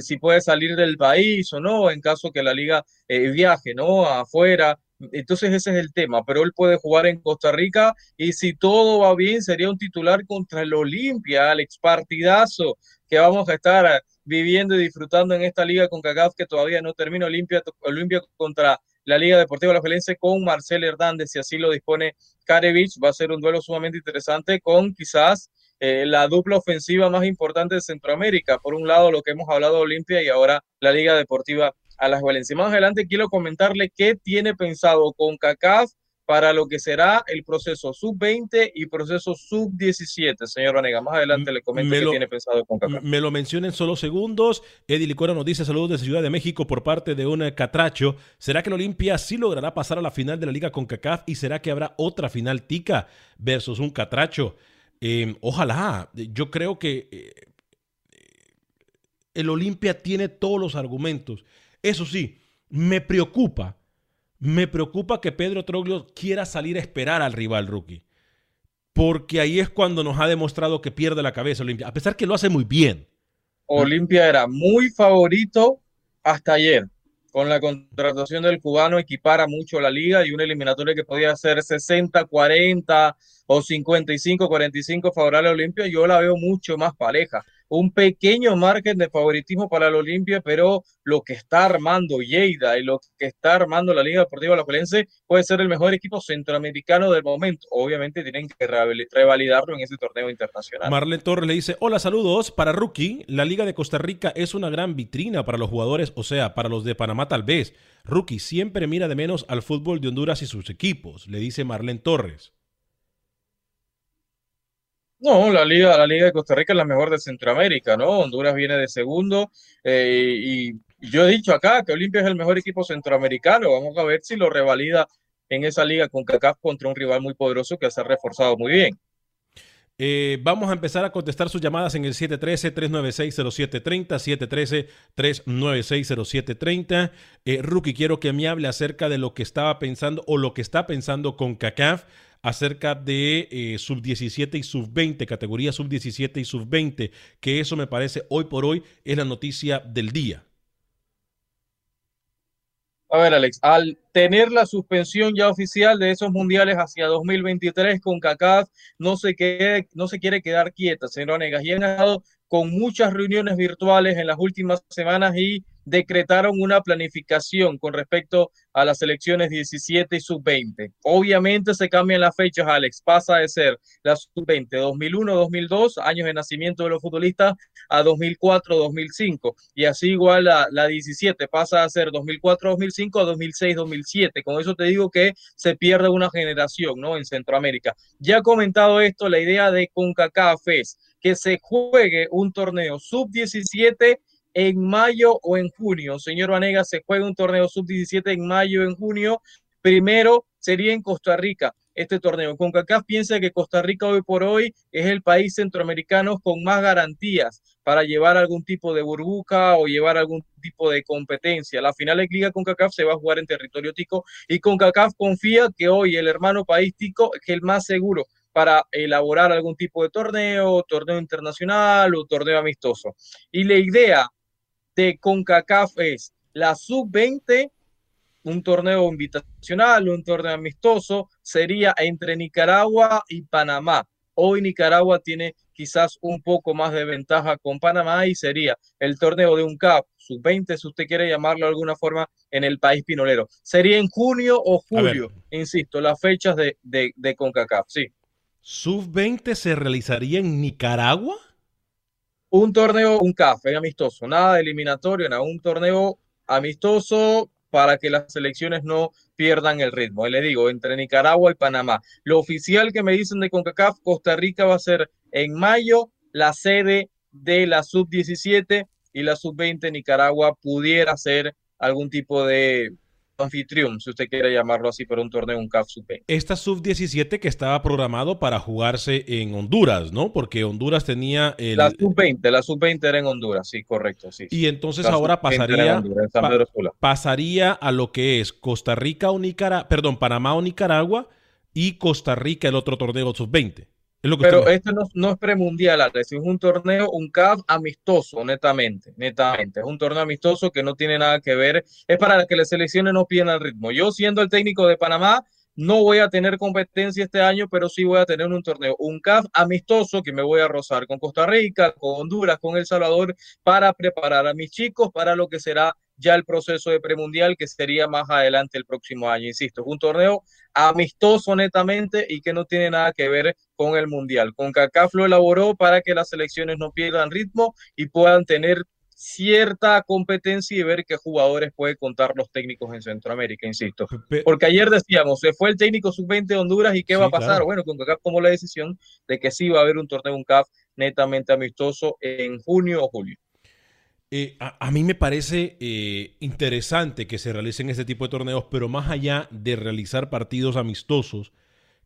si 0.00 0.18
puede 0.18 0.40
salir 0.40 0.76
del 0.76 0.96
país 0.96 1.52
o 1.52 1.60
no, 1.60 1.90
en 1.90 2.00
caso 2.00 2.30
que 2.30 2.42
la 2.42 2.54
liga 2.54 2.84
eh, 3.08 3.30
viaje, 3.30 3.74
¿no? 3.74 4.06
Afuera. 4.06 4.78
Entonces 5.12 5.52
ese 5.52 5.70
es 5.70 5.76
el 5.76 5.92
tema, 5.92 6.24
pero 6.24 6.42
él 6.42 6.52
puede 6.52 6.76
jugar 6.76 7.06
en 7.06 7.20
Costa 7.20 7.52
Rica 7.52 7.94
y 8.16 8.32
si 8.32 8.56
todo 8.56 8.98
va 9.00 9.14
bien 9.14 9.42
sería 9.42 9.70
un 9.70 9.78
titular 9.78 10.26
contra 10.26 10.62
el 10.62 10.74
Olimpia, 10.74 11.52
Alex, 11.52 11.78
partidazo 11.78 12.76
que 13.08 13.18
vamos 13.18 13.48
a 13.48 13.54
estar 13.54 14.02
viviendo 14.24 14.74
y 14.74 14.78
disfrutando 14.78 15.34
en 15.34 15.42
esta 15.42 15.64
liga 15.64 15.88
con 15.88 16.02
CACAF 16.02 16.34
que 16.36 16.46
todavía 16.46 16.82
no 16.82 16.94
termina 16.94 17.26
Olimpia, 17.26 17.62
Olimpia 17.80 18.20
contra 18.36 18.80
la 19.04 19.16
Liga 19.16 19.38
Deportiva 19.38 19.72
La 19.72 19.80
Felense 19.80 20.16
con 20.16 20.44
Marcel 20.44 20.84
Hernández, 20.84 21.30
si 21.30 21.38
así 21.38 21.56
lo 21.56 21.70
dispone 21.70 22.14
Karevich. 22.44 22.98
Va 23.02 23.08
a 23.08 23.14
ser 23.14 23.30
un 23.32 23.40
duelo 23.40 23.62
sumamente 23.62 23.96
interesante 23.96 24.60
con 24.60 24.92
quizás 24.94 25.50
eh, 25.80 26.04
la 26.06 26.26
dupla 26.26 26.56
ofensiva 26.56 27.08
más 27.08 27.24
importante 27.24 27.76
de 27.76 27.80
Centroamérica. 27.80 28.58
Por 28.58 28.74
un 28.74 28.88
lado, 28.88 29.12
lo 29.12 29.22
que 29.22 29.30
hemos 29.30 29.48
hablado 29.48 29.76
de 29.76 29.82
Olimpia 29.82 30.22
y 30.22 30.28
ahora 30.28 30.64
la 30.80 30.92
Liga 30.92 31.16
Deportiva 31.16 31.74
a 31.98 32.08
las 32.08 32.22
Valencia. 32.22 32.56
Más 32.56 32.70
adelante 32.72 33.06
quiero 33.06 33.28
comentarle 33.28 33.90
qué 33.94 34.14
tiene 34.14 34.54
pensado 34.54 35.12
con 35.12 35.36
CACAF 35.36 35.90
para 36.24 36.52
lo 36.52 36.66
que 36.66 36.78
será 36.78 37.24
el 37.26 37.42
proceso 37.42 37.94
sub-20 37.94 38.72
y 38.74 38.84
proceso 38.86 39.34
sub-17. 39.34 40.44
Señor 40.44 40.74
Vanega, 40.74 41.00
más 41.00 41.14
adelante 41.14 41.50
le 41.52 41.62
comento 41.62 41.94
qué 41.94 42.06
tiene 42.06 42.28
pensado 42.28 42.64
con 42.66 42.78
CACAF. 42.78 43.02
Me 43.02 43.20
lo 43.20 43.30
menciona 43.30 43.66
en 43.66 43.72
solo 43.72 43.96
segundos. 43.96 44.62
Eddie 44.86 45.06
Licora 45.06 45.32
nos 45.32 45.44
dice 45.44 45.64
saludos 45.64 45.90
desde 45.90 46.04
Ciudad 46.04 46.22
de 46.22 46.30
México 46.30 46.66
por 46.66 46.82
parte 46.82 47.14
de 47.14 47.26
un 47.26 47.50
catracho. 47.52 48.16
¿Será 48.38 48.62
que 48.62 48.68
el 48.68 48.74
Olimpia 48.74 49.16
sí 49.16 49.38
logrará 49.38 49.74
pasar 49.74 49.98
a 49.98 50.02
la 50.02 50.10
final 50.10 50.38
de 50.38 50.46
la 50.46 50.52
Liga 50.52 50.70
con 50.70 50.86
CACAF 50.86 51.22
y 51.26 51.36
será 51.36 51.62
que 51.62 51.70
habrá 51.70 51.94
otra 51.96 52.28
final 52.28 52.62
tica 52.62 53.08
versus 53.38 53.78
un 53.78 53.90
catracho? 53.90 54.56
Em, 55.00 55.36
ojalá. 55.40 56.10
Yo 56.14 56.50
creo 56.50 56.78
que 56.78 57.08
eh, 57.10 57.32
el 59.34 59.50
Olimpia 59.50 60.02
tiene 60.02 60.28
todos 60.28 60.60
los 60.60 60.74
argumentos. 60.74 61.44
Eso 61.82 62.04
sí, 62.04 62.38
me 62.68 63.00
preocupa 63.00 63.78
me 64.38 64.68
preocupa 64.68 65.20
que 65.20 65.32
Pedro 65.32 65.64
Troglio 65.64 66.06
quiera 66.14 66.46
salir 66.46 66.76
a 66.76 66.80
esperar 66.80 67.22
al 67.22 67.32
rival 67.32 67.66
rookie. 67.66 68.04
Porque 68.92 69.40
ahí 69.40 69.60
es 69.60 69.68
cuando 69.68 70.02
nos 70.02 70.18
ha 70.18 70.26
demostrado 70.26 70.80
que 70.80 70.90
pierde 70.90 71.22
la 71.22 71.32
cabeza 71.32 71.62
Olimpia, 71.62 71.88
a 71.88 71.92
pesar 71.92 72.16
que 72.16 72.26
lo 72.26 72.34
hace 72.34 72.48
muy 72.48 72.64
bien. 72.64 73.06
Olimpia 73.66 74.28
era 74.28 74.46
muy 74.46 74.90
favorito 74.90 75.80
hasta 76.22 76.54
ayer. 76.54 76.88
Con 77.30 77.48
la 77.48 77.60
contratación 77.60 78.42
del 78.42 78.60
cubano 78.60 78.98
equipara 78.98 79.46
mucho 79.46 79.80
la 79.80 79.90
liga 79.90 80.26
y 80.26 80.32
una 80.32 80.44
eliminatoria 80.44 80.94
que 80.94 81.04
podía 81.04 81.36
ser 81.36 81.58
60-40 81.58 83.14
o 83.46 83.60
55-45 83.60 85.12
favorable 85.12 85.50
a 85.50 85.52
Olimpia, 85.52 85.86
yo 85.86 86.06
la 86.06 86.20
veo 86.20 86.36
mucho 86.36 86.76
más 86.78 86.94
pareja 86.96 87.44
un 87.68 87.92
pequeño 87.92 88.56
margen 88.56 88.96
de 88.98 89.10
favoritismo 89.10 89.68
para 89.68 89.88
el 89.88 89.94
Olimpia, 89.94 90.40
pero 90.40 90.82
lo 91.04 91.22
que 91.22 91.34
está 91.34 91.66
armando 91.66 92.18
Lleida 92.18 92.78
y 92.78 92.82
lo 92.82 93.00
que 93.18 93.26
está 93.26 93.54
armando 93.54 93.94
la 93.94 94.02
Liga 94.02 94.20
Deportiva 94.20 94.54
Alajuelense 94.54 95.06
puede 95.26 95.44
ser 95.44 95.60
el 95.60 95.68
mejor 95.68 95.94
equipo 95.94 96.20
centroamericano 96.20 97.10
del 97.10 97.22
momento. 97.22 97.66
Obviamente 97.70 98.22
tienen 98.22 98.48
que 98.48 98.66
revalidarlo 98.66 99.74
en 99.74 99.80
ese 99.80 99.96
torneo 99.96 100.30
internacional. 100.30 100.90
Marlene 100.90 101.22
Torres 101.22 101.46
le 101.46 101.54
dice, 101.54 101.76
hola, 101.80 101.98
saludos. 101.98 102.50
Para 102.50 102.72
Rookie, 102.72 103.24
la 103.26 103.44
Liga 103.44 103.64
de 103.64 103.74
Costa 103.74 103.98
Rica 103.98 104.32
es 104.34 104.54
una 104.54 104.70
gran 104.70 104.96
vitrina 104.96 105.44
para 105.44 105.58
los 105.58 105.70
jugadores, 105.70 106.12
o 106.16 106.22
sea, 106.22 106.54
para 106.54 106.68
los 106.68 106.84
de 106.84 106.94
Panamá 106.94 107.28
tal 107.28 107.42
vez. 107.42 107.74
Rookie 108.04 108.38
siempre 108.38 108.86
mira 108.86 109.08
de 109.08 109.14
menos 109.14 109.44
al 109.48 109.62
fútbol 109.62 110.00
de 110.00 110.08
Honduras 110.08 110.42
y 110.42 110.46
sus 110.46 110.70
equipos, 110.70 111.26
le 111.28 111.38
dice 111.38 111.64
Marlene 111.64 111.98
Torres. 111.98 112.52
No, 115.20 115.52
la 115.52 115.64
liga, 115.64 115.96
la 115.98 116.06
liga 116.06 116.26
de 116.26 116.32
Costa 116.32 116.54
Rica 116.54 116.72
es 116.72 116.76
la 116.76 116.84
mejor 116.84 117.10
de 117.10 117.18
Centroamérica, 117.18 117.96
¿no? 117.96 118.20
Honduras 118.20 118.54
viene 118.54 118.76
de 118.76 118.86
segundo 118.86 119.50
eh, 119.82 120.36
y 120.38 120.72
yo 121.00 121.26
he 121.26 121.32
dicho 121.32 121.52
acá 121.52 121.82
que 121.84 121.92
Olimpia 121.92 122.20
es 122.20 122.28
el 122.28 122.36
mejor 122.36 122.56
equipo 122.58 122.84
centroamericano. 122.84 123.72
Vamos 123.72 123.98
a 123.98 124.04
ver 124.04 124.20
si 124.22 124.36
lo 124.36 124.48
revalida 124.48 125.08
en 125.48 125.64
esa 125.64 125.84
liga 125.84 126.08
con 126.08 126.22
CACAF 126.24 126.58
contra 126.60 126.88
un 126.88 126.94
rival 126.94 127.20
muy 127.20 127.34
poderoso 127.34 127.78
que 127.78 127.90
se 127.90 128.00
ha 128.00 128.04
reforzado 128.04 128.56
muy 128.56 128.70
bien. 128.72 128.96
Eh, 130.00 130.38
vamos 130.42 130.70
a 130.70 130.74
empezar 130.74 131.04
a 131.04 131.10
contestar 131.10 131.48
sus 131.48 131.60
llamadas 131.60 131.96
en 131.96 132.04
el 132.04 132.14
713-396-0730, 132.14 134.86
713-396-0730. 135.16 137.10
Eh, 137.44 137.58
Rookie, 137.62 137.94
quiero 137.94 138.20
que 138.20 138.32
me 138.32 138.46
hable 138.46 138.68
acerca 138.68 139.08
de 139.08 139.18
lo 139.18 139.34
que 139.34 139.42
estaba 139.42 139.80
pensando 139.80 140.22
o 140.28 140.36
lo 140.36 140.54
que 140.54 140.62
está 140.62 140.86
pensando 140.86 141.36
con 141.36 141.56
CACAF 141.56 142.04
acerca 142.42 142.94
de 142.94 143.48
eh, 143.50 143.78
sub-17 143.78 144.58
y 144.58 144.62
sub-20, 144.62 145.26
categoría 145.26 145.72
sub-17 145.72 146.40
y 146.40 146.44
sub-20, 146.44 147.10
que 147.40 147.60
eso 147.60 147.76
me 147.76 147.86
parece 147.86 148.24
hoy 148.30 148.44
por 148.44 148.64
hoy 148.64 148.82
es 149.04 149.16
la 149.16 149.24
noticia 149.24 149.80
del 149.80 150.10
día. 150.10 150.44
A 153.10 153.16
ver, 153.18 153.32
Alex, 153.32 153.58
al 153.62 153.98
tener 154.12 154.52
la 154.52 154.66
suspensión 154.66 155.32
ya 155.34 155.48
oficial 155.48 155.98
de 155.98 156.10
esos 156.10 156.30
mundiales 156.30 156.76
hacia 156.76 157.06
2023 157.06 158.02
con 158.02 158.20
CACAF, 158.20 158.68
no 158.98 159.16
se, 159.16 159.34
quede, 159.34 159.88
no 159.94 160.08
se 160.08 160.18
quiere 160.18 160.42
quedar 160.42 160.74
quieta, 160.74 161.08
señor 161.08 161.30
Onegas, 161.32 161.64
y 161.64 161.72
han 161.72 161.82
estado 161.84 162.22
con 162.48 162.70
muchas 162.70 163.12
reuniones 163.12 163.56
virtuales 163.56 164.16
en 164.16 164.26
las 164.26 164.36
últimas 164.38 164.82
semanas 164.88 165.36
y 165.36 165.64
decretaron 165.88 166.60
una 166.60 166.80
planificación 166.82 167.78
con 167.78 167.92
respecto 167.92 168.50
a 168.72 168.84
las 168.84 169.00
elecciones 169.02 169.50
17 169.50 170.16
y 170.16 170.20
sub-20. 170.20 170.92
Obviamente 171.04 171.74
se 171.74 171.88
cambian 171.88 172.20
las 172.20 172.36
fechas, 172.36 172.66
Alex. 172.66 173.02
Pasa 173.02 173.36
de 173.36 173.48
ser 173.48 173.78
la 174.02 174.14
sub-20 174.16 174.68
2001-2002, 174.68 175.94
años 176.02 176.26
de 176.26 176.34
nacimiento 176.34 176.84
de 176.84 176.90
los 176.90 177.00
futbolistas, 177.00 177.54
a 177.88 178.02
2004-2005. 178.02 179.54
Y 179.74 179.86
así 179.86 180.10
igual 180.10 180.44
la, 180.44 180.66
la 180.70 180.86
17 180.86 181.48
pasa 181.48 181.84
a 181.84 181.88
ser 181.88 182.08
2004-2005 182.08 183.20
a 183.20 183.32
2006-2007. 183.34 184.42
Con 184.44 184.60
eso 184.60 184.74
te 184.74 184.84
digo 184.84 185.10
que 185.10 185.32
se 185.56 185.76
pierde 185.76 186.08
una 186.08 186.30
generación 186.30 187.00
¿no? 187.00 187.16
en 187.16 187.24
Centroamérica. 187.24 187.94
Ya 188.18 188.42
comentado 188.42 189.00
esto, 189.00 189.28
la 189.28 189.38
idea 189.38 189.70
de 189.70 189.90
CONCACAF 189.92 190.68
es 190.68 190.98
que 191.20 191.34
se 191.36 191.58
juegue 191.60 192.28
un 192.30 192.52
torneo 192.52 192.98
sub-17 192.98 194.18
en 194.54 194.80
mayo 194.80 195.38
o 195.42 195.56
en 195.56 195.68
junio. 195.70 196.18
Señor 196.18 196.50
Vanega, 196.50 196.84
se 196.84 197.02
juega 197.06 197.26
un 197.26 197.34
torneo 197.34 197.68
sub-17 197.68 198.32
en 198.32 198.46
mayo 198.46 198.82
o 198.82 198.84
en 198.84 198.96
junio. 198.96 199.42
Primero 199.80 200.46
sería 200.58 200.92
en 200.92 201.02
Costa 201.02 201.36
Rica 201.36 201.74
este 201.94 202.20
torneo. 202.20 202.56
CONCACAF 202.56 203.04
piensa 203.04 203.40
que 203.40 203.50
Costa 203.50 203.82
Rica 203.82 204.06
hoy 204.06 204.22
por 204.22 204.42
hoy 204.44 204.74
es 204.92 205.06
el 205.06 205.22
país 205.22 205.54
centroamericano 205.54 206.38
con 206.38 206.62
más 206.62 206.80
garantías 206.80 207.62
para 207.82 208.04
llevar 208.04 208.36
algún 208.36 208.64
tipo 208.64 208.94
de 208.94 209.02
burbuja 209.02 209.76
o 209.76 209.86
llevar 209.86 210.16
algún 210.16 210.44
tipo 210.60 210.90
de 210.90 211.02
competencia. 211.02 211.80
La 211.80 211.94
final 211.94 212.18
de 212.18 212.28
Liga 212.30 212.52
CONCACAF 212.52 212.92
se 212.92 213.04
va 213.04 213.14
a 213.14 213.18
jugar 213.18 213.38
en 213.38 213.46
territorio 213.46 213.92
tico 213.92 214.24
y 214.46 214.60
CONCACAF 214.60 215.14
confía 215.16 215.68
que 215.76 215.88
hoy 215.88 216.16
el 216.16 216.28
hermano 216.28 216.64
país 216.64 216.94
tico 216.96 217.30
es 217.34 217.48
el 217.48 217.62
más 217.62 217.84
seguro 217.84 218.26
para 218.58 218.84
elaborar 218.90 219.52
algún 219.52 219.76
tipo 219.76 220.02
de 220.02 220.10
torneo, 220.10 220.82
torneo 220.82 221.20
internacional 221.20 222.12
o 222.16 222.26
torneo 222.26 222.58
amistoso. 222.58 223.14
Y 223.52 223.62
la 223.62 223.76
idea 223.76 224.28
de 224.96 225.16
CONCACAF 225.16 225.92
es 225.98 226.34
la 226.54 226.74
sub-20, 226.74 227.70
un 228.42 228.62
torneo 228.64 229.08
invitacional, 229.08 230.08
un 230.08 230.24
torneo 230.24 230.54
amistoso, 230.54 231.28
sería 231.40 231.94
entre 231.98 232.34
Nicaragua 232.34 233.22
y 233.28 233.42
Panamá. 233.42 234.04
Hoy 234.34 234.60
Nicaragua 234.60 235.20
tiene 235.20 235.54
quizás 235.72 236.18
un 236.20 236.42
poco 236.42 236.74
más 236.74 236.92
de 236.92 237.04
ventaja 237.04 237.58
con 237.58 237.78
Panamá 237.78 238.26
y 238.26 238.34
sería 238.34 238.76
el 238.98 239.20
torneo 239.20 239.54
de 239.54 239.62
un 239.62 239.76
CAP 239.76 240.04
sub-20, 240.16 240.76
si 240.76 240.88
usted 240.88 241.06
quiere 241.06 241.28
llamarlo 241.28 241.66
de 241.66 241.70
alguna 241.70 241.94
forma, 241.94 242.28
en 242.50 242.64
el 242.64 242.80
país 242.80 243.04
pinolero. 243.04 243.46
Sería 243.62 243.98
en 243.98 244.08
junio 244.08 244.60
o 244.60 244.80
julio, 244.80 245.30
insisto, 245.52 246.00
las 246.00 246.20
fechas 246.20 246.56
de, 246.56 246.76
de, 246.82 247.12
de 247.14 247.36
CONCACAF, 247.36 247.86
sí. 247.86 248.08
¿Sub-20 248.60 249.54
se 249.54 249.74
realizaría 249.74 250.40
en 250.40 250.60
Nicaragua? 250.60 251.36
Un 252.50 252.72
torneo, 252.72 253.18
un 253.18 253.32
CAF, 253.32 253.66
amistoso, 253.76 254.26
nada 254.26 254.54
de 254.54 254.60
eliminatorio, 254.60 255.28
nada, 255.28 255.42
un 255.42 255.60
torneo 255.60 256.18
amistoso 256.46 257.50
para 257.70 257.98
que 257.98 258.10
las 258.10 258.32
selecciones 258.32 258.84
no 258.84 259.10
pierdan 259.36 259.80
el 259.80 259.92
ritmo. 259.92 260.26
Y 260.26 260.30
le 260.30 260.40
digo, 260.40 260.70
entre 260.70 260.96
Nicaragua 260.96 261.50
y 261.50 261.54
Panamá. 261.54 262.00
Lo 262.24 262.38
oficial 262.38 262.92
que 262.92 263.02
me 263.02 263.12
dicen 263.12 263.40
de 263.40 263.50
CONCACAF, 263.50 263.98
Costa 264.02 264.36
Rica 264.36 264.64
va 264.64 264.74
a 264.74 264.80
ser 264.80 265.10
en 265.32 265.52
mayo 265.54 266.10
la 266.32 266.52
sede 266.52 267.10
de 267.30 267.66
la 267.66 267.82
sub-17 267.82 268.86
y 269.12 269.22
la 269.22 269.36
sub-20 269.36 269.92
Nicaragua 269.92 270.54
pudiera 270.54 271.16
ser 271.16 271.54
algún 271.78 272.10
tipo 272.10 272.44
de 272.46 272.94
anfitrión, 273.38 274.00
si 274.00 274.10
usted 274.10 274.28
quiere 274.28 274.52
llamarlo 274.52 274.88
así, 274.88 275.04
para 275.04 275.22
un 275.22 275.30
torneo, 275.30 275.58
un 275.58 275.68
CAF 275.68 275.88
Sub-20. 275.88 276.24
Esta 276.26 276.56
Sub-17 276.56 277.38
que 277.38 277.48
estaba 277.48 277.80
programado 277.82 278.38
para 278.38 278.58
jugarse 278.58 279.24
en 279.28 279.54
Honduras, 279.54 280.12
¿no? 280.12 280.32
Porque 280.32 280.64
Honduras 280.64 281.04
tenía 281.04 281.54
el... 281.58 281.76
La 281.76 281.90
Sub-20, 281.90 282.50
la 282.50 282.62
Sub-20 282.62 283.08
era 283.08 283.18
en 283.18 283.26
Honduras, 283.26 283.68
sí, 283.68 283.84
correcto, 283.84 284.32
sí. 284.32 284.46
Y 284.50 284.66
entonces 284.66 285.06
ahora 285.06 285.40
pasaría, 285.40 286.02
pasaría 286.98 287.72
a 287.72 287.92
lo 287.92 288.12
que 288.12 288.40
es 288.40 288.52
Costa 288.52 288.94
Rica 288.94 289.30
o 289.30 289.38
Nicaragua, 289.38 289.88
perdón, 289.88 290.18
Panamá 290.18 290.54
o 290.54 290.62
Nicaragua 290.62 291.28
y 291.72 291.92
Costa 291.94 292.34
Rica 292.34 292.68
el 292.68 292.74
otro 292.74 292.98
torneo 292.98 293.32
Sub-20. 293.34 293.86
Pero 294.20 294.64
no, 294.84 295.02
no, 295.14 295.30
es 295.30 295.38
premundial, 295.38 296.00
Alex, 296.00 296.32
es 296.32 296.40
un 296.40 296.58
torneo, 296.58 297.08
un 297.10 297.30
CAF 297.30 297.60
amistoso, 297.68 298.44
netamente, 298.44 299.12
netamente. 299.16 299.80
Es 299.80 299.86
un 299.86 299.96
torneo 299.96 300.22
amistoso 300.22 300.72
que 300.72 300.82
no 300.82 300.94
tiene 300.94 301.18
nada 301.18 301.40
que 301.40 301.54
ver, 301.54 301.84
es 302.06 302.18
para 302.18 302.44
que 302.46 302.56
las 302.56 302.68
selecciones 302.68 303.14
no 303.14 303.26
pierdan 303.26 303.54
el 303.54 303.60
ritmo. 303.60 303.92
Yo 303.92 304.10
siendo 304.10 304.42
el 304.42 304.48
técnico 304.48 304.88
de 304.88 304.96
Panamá, 304.96 305.44
no 305.76 306.02
voy 306.02 306.18
a 306.18 306.28
tener 306.28 306.58
competencia 306.58 307.22
este 307.22 307.40
año, 307.40 307.68
pero 307.70 307.88
sí 307.88 308.02
voy 308.02 308.18
a 308.18 308.24
tener 308.24 308.48
un 308.48 308.64
torneo, 308.64 308.96
un 308.98 309.20
CAF 309.20 309.46
amistoso 309.52 310.24
que 310.24 310.32
me 310.32 310.42
voy 310.42 310.60
a 310.60 310.66
rozar 310.66 311.06
con 311.06 311.20
Costa 311.20 311.46
Rica, 311.46 311.92
con 311.92 312.22
Honduras, 312.22 312.58
con 312.58 312.76
El 312.76 312.86
Salvador, 312.86 313.36
para 313.62 313.92
preparar 313.92 314.48
a 314.48 314.54
mis 314.54 314.72
chicos 314.72 315.10
para 315.14 315.36
lo 315.36 315.46
que 315.46 315.60
será 315.60 315.94
ya 316.18 316.34
el 316.34 316.44
proceso 316.44 316.90
de 316.90 317.00
premundial 317.00 317.56
que 317.56 317.66
sería 317.66 318.08
más 318.08 318.28
adelante 318.28 318.76
el 318.76 318.84
próximo 318.84 319.30
año. 319.30 319.46
Insisto, 319.46 319.80
es 319.80 319.86
un 319.86 319.98
torneo 319.98 320.42
amistoso 320.74 321.56
netamente 321.56 322.26
y 322.28 322.40
que 322.40 322.52
no 322.52 322.64
tiene 322.64 322.90
nada 322.90 323.12
que 323.12 323.28
ver 323.28 323.56
con 323.76 323.96
el 323.96 324.08
mundial. 324.08 324.54
Con 324.54 324.72
CACAF 324.72 325.14
lo 325.14 325.24
elaboró 325.24 325.74
para 325.74 326.02
que 326.02 326.14
las 326.14 326.28
selecciones 326.28 326.76
no 326.78 326.92
pierdan 326.92 327.30
ritmo 327.30 327.74
y 327.96 328.08
puedan 328.08 328.44
tener 328.44 328.84
cierta 329.20 330.00
competencia 330.02 330.76
y 330.76 330.82
ver 330.84 331.04
qué 331.04 331.16
jugadores 331.16 331.72
puede 331.74 331.96
contar 331.96 332.34
los 332.36 332.52
técnicos 332.52 332.94
en 332.94 333.02
Centroamérica, 333.02 333.66
insisto. 333.66 334.06
Porque 334.44 334.66
ayer 334.66 334.90
decíamos, 334.90 335.40
se 335.40 335.52
fue 335.52 335.70
el 335.70 335.76
técnico 335.76 336.12
sub-20 336.12 336.46
de 336.46 336.56
Honduras 336.56 336.94
y 336.94 337.02
qué 337.02 337.16
va 337.16 337.26
a 337.26 337.30
pasar. 337.30 337.64
Bueno, 337.64 337.82
con 337.82 337.98
CACAF 337.98 338.20
tomó 338.22 338.40
la 338.40 338.50
decisión 338.50 338.96
de 339.26 339.40
que 339.40 339.50
sí 339.50 339.68
va 339.70 339.80
a 339.80 339.82
haber 339.82 339.98
un 339.98 340.06
torneo, 340.06 340.36
un 340.36 340.44
CAF 340.44 340.68
netamente 340.94 341.52
amistoso 341.52 342.16
en 342.20 342.60
junio 342.60 343.02
o 343.04 343.08
julio. 343.08 343.36
Eh, 344.30 344.56
a, 344.60 344.90
mí 344.90 345.04
me 345.04 345.14
parece 345.14 345.78
eh, 345.80 346.36
interesante 346.40 347.26
que 347.26 347.38
se 347.38 347.50
realicen 347.52 347.88
este 347.88 348.04
tipo 348.04 348.26
de 348.26 348.30
torneos, 348.30 348.64
pero 348.70 348.86
más 348.86 349.08
allá 349.10 349.48
de 349.50 349.74
realizar 349.74 350.28
partidos 350.28 350.76
amistosos, 350.76 351.52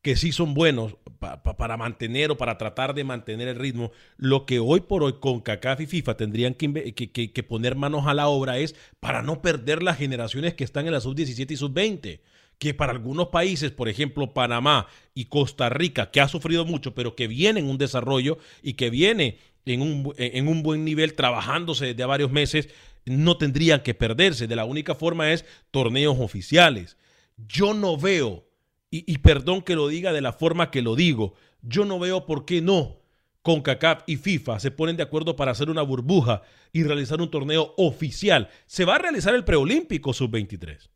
que 0.02 0.14
sí 0.14 0.30
son 0.30 0.54
buenos 0.54 0.96
para 1.18 1.76
mantener 1.76 2.30
o 2.30 2.36
para 2.36 2.58
tratar 2.58 2.94
de 2.94 3.02
mantener 3.02 3.48
el 3.48 3.56
ritmo, 3.56 3.90
lo 4.16 4.46
que 4.46 4.60
hoy 4.60 4.80
por 4.80 5.02
hoy 5.02 5.14
con 5.20 5.40
CACAF 5.40 5.80
y 5.80 5.86
FIFA 5.86 6.16
tendrían 6.16 6.54
que, 6.54 6.92
que, 6.92 7.42
poner 7.42 7.76
manos 7.76 8.06
a 8.06 8.14
la 8.14 8.28
obra 8.28 8.58
es 8.58 8.74
para 9.00 9.22
no 9.22 9.42
perder 9.42 9.82
las 9.82 9.98
generaciones 9.98 10.54
que 10.54 10.64
están 10.64 10.86
en 10.86 10.92
la 10.92 11.00
sub-17 11.00 11.50
y 11.50 11.56
sub-20 11.56 12.20
que 12.58 12.74
para 12.74 12.92
algunos 12.92 13.28
países, 13.28 13.72
por 13.72 13.88
ejemplo 13.88 14.32
Panamá 14.32 14.86
y 15.14 15.24
Costa 15.24 15.68
Rica, 15.68 16.12
que 16.12 16.20
ha 16.20 16.28
sufrido 16.28 16.64
mucho, 16.64 16.94
pero 16.94 17.16
que 17.16 17.26
viene 17.26 17.58
en 17.58 17.68
un 17.68 17.76
desarrollo 17.76 18.38
y 18.62 18.74
que 18.74 18.88
viene 18.88 19.38
en 19.66 19.82
un, 19.82 20.14
en 20.16 20.48
un 20.48 20.62
buen 20.62 20.84
nivel, 20.84 21.14
trabajándose 21.14 21.86
desde 21.86 22.04
varios 22.04 22.30
meses, 22.30 22.68
no 23.04 23.36
tendrían 23.36 23.82
que 23.82 23.94
perderse. 23.94 24.46
De 24.46 24.56
la 24.56 24.64
única 24.64 24.94
forma 24.94 25.32
es 25.32 25.44
torneos 25.70 26.18
oficiales. 26.18 26.96
Yo 27.36 27.74
no 27.74 27.96
veo, 27.96 28.48
y, 28.90 29.10
y 29.12 29.18
perdón 29.18 29.62
que 29.62 29.76
lo 29.76 29.88
diga 29.88 30.12
de 30.12 30.20
la 30.20 30.32
forma 30.32 30.70
que 30.70 30.82
lo 30.82 30.96
digo, 30.96 31.34
yo 31.62 31.84
no 31.84 31.98
veo 31.98 32.26
por 32.26 32.44
qué 32.44 32.60
no 32.60 33.02
con 33.42 33.60
CACAF 33.60 34.04
y 34.06 34.16
FIFA 34.16 34.60
se 34.60 34.70
ponen 34.70 34.96
de 34.96 35.02
acuerdo 35.02 35.36
para 35.36 35.50
hacer 35.50 35.68
una 35.68 35.82
burbuja 35.82 36.42
y 36.72 36.84
realizar 36.84 37.20
un 37.20 37.30
torneo 37.30 37.74
oficial. 37.76 38.48
Se 38.66 38.84
va 38.84 38.94
a 38.94 38.98
realizar 38.98 39.34
el 39.34 39.44
preolímpico 39.44 40.12
sub-23. 40.12 40.88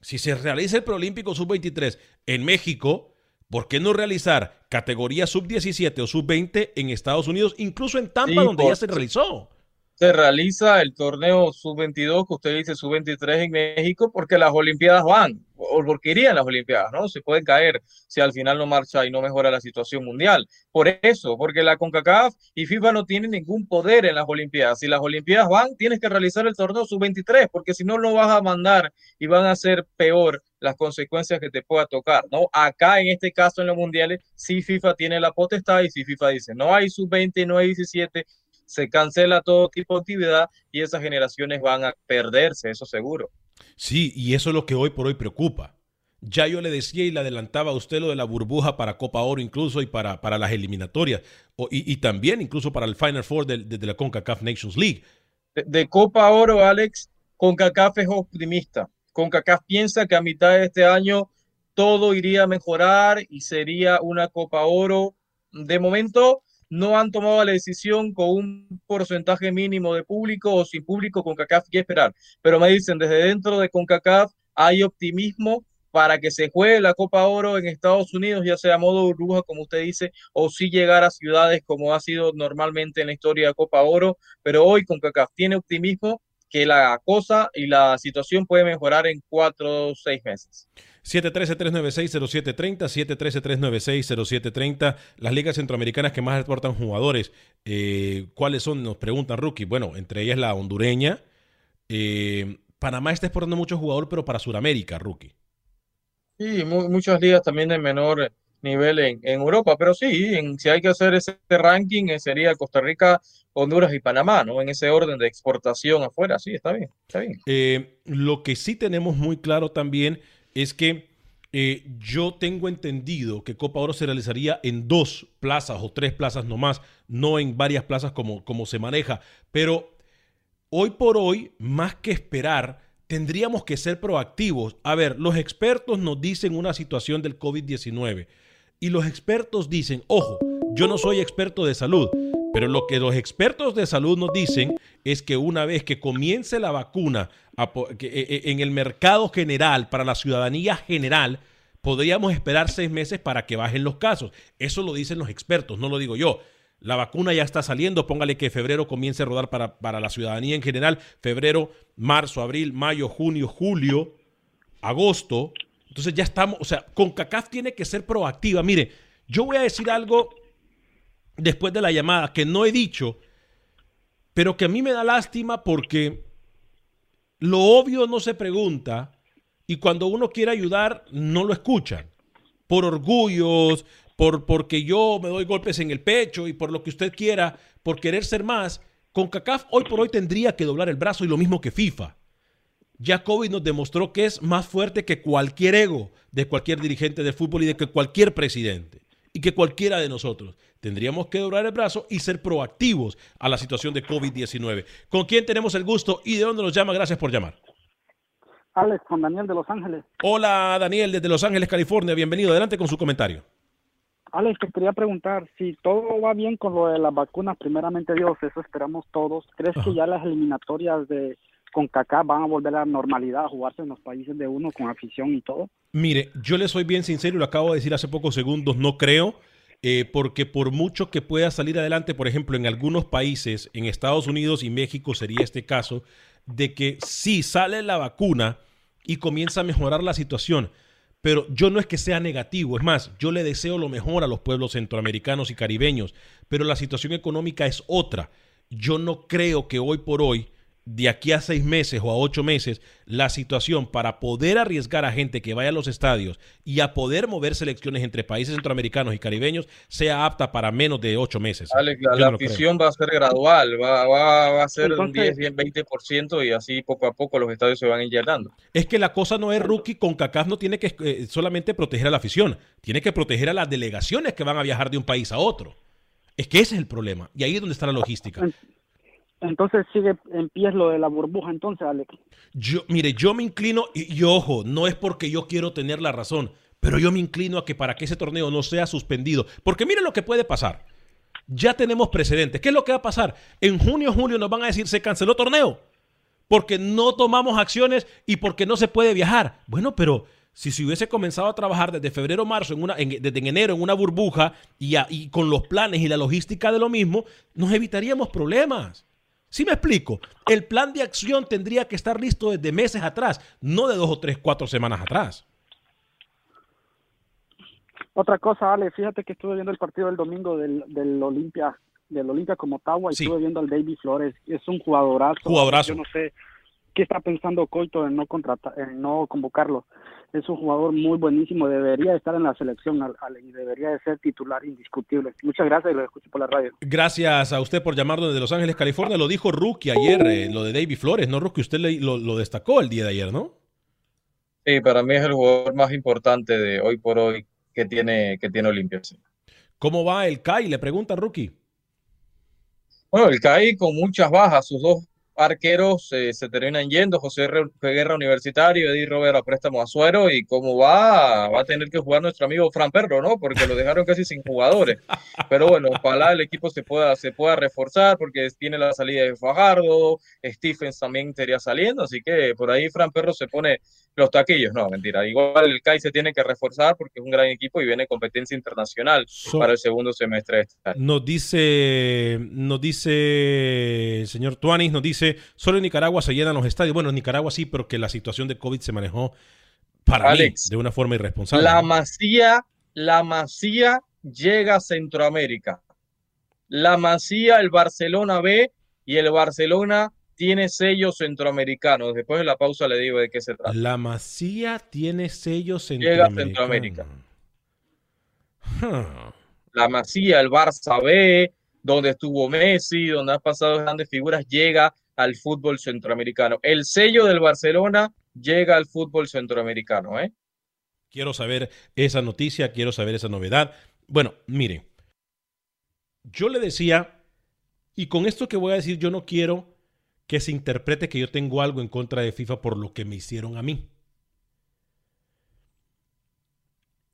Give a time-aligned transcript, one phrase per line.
[0.00, 3.12] Si se realiza el preolímpico sub-23 en México,
[3.50, 8.66] ¿Por qué no realizar categoría sub-17 o sub-20 en Estados Unidos, incluso en Tampa, donde
[8.66, 9.48] ya se realizó?
[9.94, 15.46] Se realiza el torneo sub-22, que usted dice sub-23 en México, porque las Olimpiadas van
[15.56, 17.08] o porque irían las Olimpiadas, ¿no?
[17.08, 20.46] Se pueden caer si al final no marcha y no mejora la situación mundial.
[20.70, 24.78] Por eso, porque la CONCACAF y FIFA no tienen ningún poder en las Olimpiadas.
[24.78, 28.30] Si las Olimpiadas van, tienes que realizar el torneo sub-23, porque si no, lo vas
[28.30, 32.48] a mandar y van a ser peor las consecuencias que te pueda tocar, ¿no?
[32.52, 36.28] Acá, en este caso, en los mundiales, sí FIFA tiene la potestad y si FIFA
[36.30, 38.26] dice, no hay sub-20, no hay 17,
[38.66, 43.30] se cancela todo tipo de actividad y esas generaciones van a perderse, eso seguro.
[43.76, 45.74] Sí, y eso es lo que hoy por hoy preocupa.
[46.20, 49.22] Ya yo le decía y le adelantaba a usted lo de la burbuja para Copa
[49.22, 51.22] Oro incluso y para, para las eliminatorias
[51.70, 55.02] y, también incluso para el Final Four de, la CONCACAF Nations League.
[55.54, 58.88] De, Copa Oro, Alex, CONCACAF es optimista.
[59.18, 61.28] CONCACAF piensa que a mitad de este año
[61.74, 65.16] todo iría a mejorar y sería una Copa Oro.
[65.50, 70.84] De momento, no han tomado la decisión con un porcentaje mínimo de público o sin
[70.84, 72.14] público, CONCACAF que esperar.
[72.42, 77.26] Pero me dicen, desde dentro de CONCACAF hay optimismo para que se juegue la Copa
[77.26, 81.10] Oro en Estados Unidos, ya sea modo burbuja, como usted dice, o si llegar a
[81.10, 84.16] ciudades como ha sido normalmente en la historia de Copa Oro.
[84.44, 89.88] Pero hoy CONCACAF tiene optimismo que la cosa y la situación puede mejorar en cuatro
[89.88, 90.68] o seis meses.
[91.04, 94.96] 713-396-0730, 713-396-0730.
[95.16, 97.32] Las ligas centroamericanas que más exportan jugadores,
[97.64, 98.82] eh, ¿cuáles son?
[98.82, 99.64] Nos preguntan, Rookie.
[99.64, 101.22] Bueno, entre ellas la hondureña.
[101.88, 105.34] Eh, Panamá está exportando muchos jugadores, pero para Sudamérica, Rookie.
[106.38, 111.14] Sí, muchas ligas también de menor nivel en, Europa, pero sí, si hay que hacer
[111.14, 113.20] ese ranking, eh, sería Costa Rica,
[113.52, 114.60] Honduras y Panamá, ¿no?
[114.60, 117.88] En ese orden de exportación afuera, sí, está bien, está bien.
[118.04, 120.20] lo que sí tenemos muy claro también
[120.54, 121.08] es que
[121.52, 126.44] eh, yo tengo entendido que Copa Oro se realizaría en dos plazas o tres plazas
[126.44, 129.20] nomás, no en varias plazas como, como se maneja.
[129.50, 129.96] Pero
[130.68, 134.76] hoy por hoy, más que esperar, tendríamos que ser proactivos.
[134.82, 138.26] A ver, los expertos nos dicen una situación del COVID-19
[138.80, 140.38] Y los expertos dicen, ojo,
[140.74, 142.08] yo no soy experto de salud,
[142.52, 146.60] pero lo que los expertos de salud nos dicen es que una vez que comience
[146.60, 151.40] la vacuna e, e, en el mercado general, para la ciudadanía general,
[151.80, 154.30] podríamos esperar seis meses para que bajen los casos.
[154.60, 156.40] Eso lo dicen los expertos, no lo digo yo.
[156.80, 160.54] La vacuna ya está saliendo, póngale que febrero comience a rodar para, para la ciudadanía
[160.54, 164.14] en general, febrero, marzo, abril, mayo, junio, julio,
[164.80, 165.52] agosto.
[165.98, 168.62] Entonces ya estamos, o sea, CONCACAF tiene que ser proactiva.
[168.62, 168.92] Mire,
[169.26, 170.30] yo voy a decir algo
[171.36, 173.18] después de la llamada que no he dicho,
[174.32, 176.24] pero que a mí me da lástima porque
[177.40, 179.10] lo obvio no se pregunta
[179.66, 182.08] y cuando uno quiere ayudar no lo escuchan.
[182.68, 183.84] Por orgullos,
[184.14, 187.58] por porque yo me doy golpes en el pecho y por lo que usted quiera,
[187.82, 188.80] por querer ser más,
[189.10, 192.14] CONCACAF hoy por hoy tendría que doblar el brazo y lo mismo que FIFA.
[193.00, 197.32] Ya COVID nos demostró que es más fuerte que cualquier ego de cualquier dirigente de
[197.32, 200.56] fútbol y de que cualquier presidente y que cualquiera de nosotros.
[200.80, 204.84] Tendríamos que doblar el brazo y ser proactivos a la situación de COVID-19.
[205.08, 206.92] ¿Con quién tenemos el gusto y de dónde nos llama?
[206.92, 207.54] Gracias por llamar.
[208.74, 210.04] Alex, con Daniel de Los Ángeles.
[210.24, 212.16] Hola Daniel, desde Los Ángeles, California.
[212.16, 212.50] Bienvenido.
[212.50, 213.44] Adelante con su comentario.
[214.32, 218.36] Alex, te quería preguntar si todo va bien con lo de las vacunas, primeramente Dios,
[218.42, 219.46] eso esperamos todos.
[219.56, 221.38] ¿Crees que ya las eliminatorias de
[221.70, 224.88] CONCACAF van a volver a la normalidad, a jugarse en los países de uno con
[224.88, 225.68] afición y todo?
[225.92, 228.96] Mire, yo le soy bien sincero y lo acabo de decir hace pocos segundos, no
[228.98, 229.34] creo.
[229.80, 234.26] Eh, porque por mucho que pueda salir adelante, por ejemplo, en algunos países, en Estados
[234.26, 236.02] Unidos y México sería este caso,
[236.46, 238.58] de que si sale la vacuna
[239.04, 240.70] y comienza a mejorar la situación,
[241.20, 244.28] pero yo no es que sea negativo, es más, yo le deseo lo mejor a
[244.28, 246.14] los pueblos centroamericanos y caribeños,
[246.48, 248.30] pero la situación económica es otra.
[248.70, 250.48] Yo no creo que hoy por hoy
[250.94, 255.12] de aquí a seis meses o a ocho meses la situación para poder arriesgar a
[255.12, 259.18] gente que vaya a los estadios y a poder mover selecciones entre países centroamericanos y
[259.18, 261.68] caribeños sea apta para menos de ocho meses.
[262.16, 267.06] la, afición va a ser gradual, va, a ser un 10, 20% y así poco
[267.06, 268.50] a poco los estadios se van llenando.
[268.72, 272.06] Es que la cosa no es rookie, con CACAF no tiene que eh, solamente proteger
[272.06, 275.04] a la afición, tiene que proteger a las delegaciones que van a viajar de un
[275.04, 275.76] país a otro.
[276.38, 278.48] Es que ese es el problema y ahí es donde está la logística.
[279.40, 282.14] Entonces sigue en pie lo de la burbuja, entonces, Alex.
[282.54, 286.50] Yo, mire, yo me inclino, y, ojo, no es porque yo quiero tener la razón,
[286.80, 290.00] pero yo me inclino a que para que ese torneo no sea suspendido, porque mire
[290.00, 290.86] lo que puede pasar.
[291.46, 292.60] Ya tenemos precedentes.
[292.60, 293.34] ¿Qué es lo que va a pasar?
[293.60, 295.78] En junio, julio nos van a decir se canceló torneo
[296.48, 299.60] porque no tomamos acciones y porque no se puede viajar.
[299.66, 303.46] Bueno, pero si se hubiese comenzado a trabajar desde febrero, marzo, en una, desde en
[303.46, 307.24] enero en una burbuja y con los planes y la logística de lo mismo,
[307.54, 309.06] nos evitaríamos problemas.
[309.48, 310.20] Si me explico?
[310.46, 314.18] El plan de acción tendría que estar listo desde meses atrás, no de dos o
[314.18, 315.46] tres, cuatro semanas atrás.
[318.12, 322.28] Otra cosa, Ale, fíjate que estuve viendo el partido del domingo del, del Olimpia, del
[322.28, 324.34] Olimpia como Ottawa y estuve viendo al David Flores.
[324.46, 325.40] Es un jugadorazo.
[325.44, 325.92] Jugadorazo.
[325.92, 326.32] Yo no sé
[326.94, 329.84] qué está pensando Coito en no contratar, en no convocarlo
[330.32, 333.00] es un jugador muy buenísimo, debería estar en la selección
[333.42, 335.32] y debería de ser titular indiscutible.
[335.42, 336.72] Muchas gracias y lo escucho por la radio.
[336.80, 339.16] Gracias a usted por llamarnos desde Los Ángeles, California.
[339.16, 341.62] Lo dijo Rookie ayer, eh, lo de David Flores, ¿no, Rookie?
[341.62, 343.52] Usted lo, destacó el día de ayer, ¿no?
[344.66, 348.50] Sí, para mí es el jugador más importante de hoy por hoy que tiene, que
[348.50, 349.00] tiene Olimpia.
[349.78, 350.68] ¿Cómo va el CAI?
[350.68, 351.52] Le pregunta Rookie.
[353.10, 357.48] Bueno, el CAI con muchas bajas, sus dos arqueros eh, se terminan yendo, José
[357.80, 361.98] Guerra Universitario, Eddie Robert a préstamo a Suero, y cómo va, va a tener que
[361.98, 363.38] jugar nuestro amigo Fran Perro, ¿no?
[363.38, 364.98] Porque lo dejaron casi sin jugadores.
[365.48, 369.36] Pero bueno, ojalá el equipo se pueda, se pueda reforzar, porque tiene la salida de
[369.36, 373.80] Fajardo, Stephens también estaría saliendo, así que por ahí Fran Perro se pone
[374.18, 375.26] los taquillos, no, mentira.
[375.26, 378.56] Igual el CAI se tiene que reforzar porque es un gran equipo y viene competencia
[378.56, 380.66] internacional para el segundo semestre.
[380.96, 386.66] Nos dice, nos dice el señor Tuanis, nos dice, solo en Nicaragua se llenan los
[386.66, 386.94] estadios.
[386.94, 389.32] Bueno, en Nicaragua sí, pero que la situación de COVID se manejó
[390.04, 391.64] para Alex, de una forma irresponsable.
[391.64, 392.64] La masía,
[392.94, 395.82] la masía llega a Centroamérica.
[396.68, 398.70] La masía, el Barcelona B
[399.04, 402.14] y el Barcelona tiene sellos centroamericanos.
[402.14, 403.74] Después de la pausa le digo de qué se trata.
[403.74, 406.36] La Masía tiene sellos centroamericanos.
[406.36, 407.06] Llega a Centroamérica.
[409.72, 415.36] La Masía, el Barça B, donde estuvo Messi, donde han pasado grandes figuras, llega al
[415.36, 416.58] fútbol centroamericano.
[416.62, 420.18] El sello del Barcelona llega al fútbol centroamericano.
[420.18, 420.32] ¿eh?
[421.10, 423.74] Quiero saber esa noticia, quiero saber esa novedad.
[424.06, 424.86] Bueno, mire,
[426.24, 427.22] yo le decía,
[427.94, 429.76] y con esto que voy a decir, yo no quiero
[430.26, 433.16] que se interprete que yo tengo algo en contra de FIFA por lo que me
[433.16, 433.90] hicieron a mí.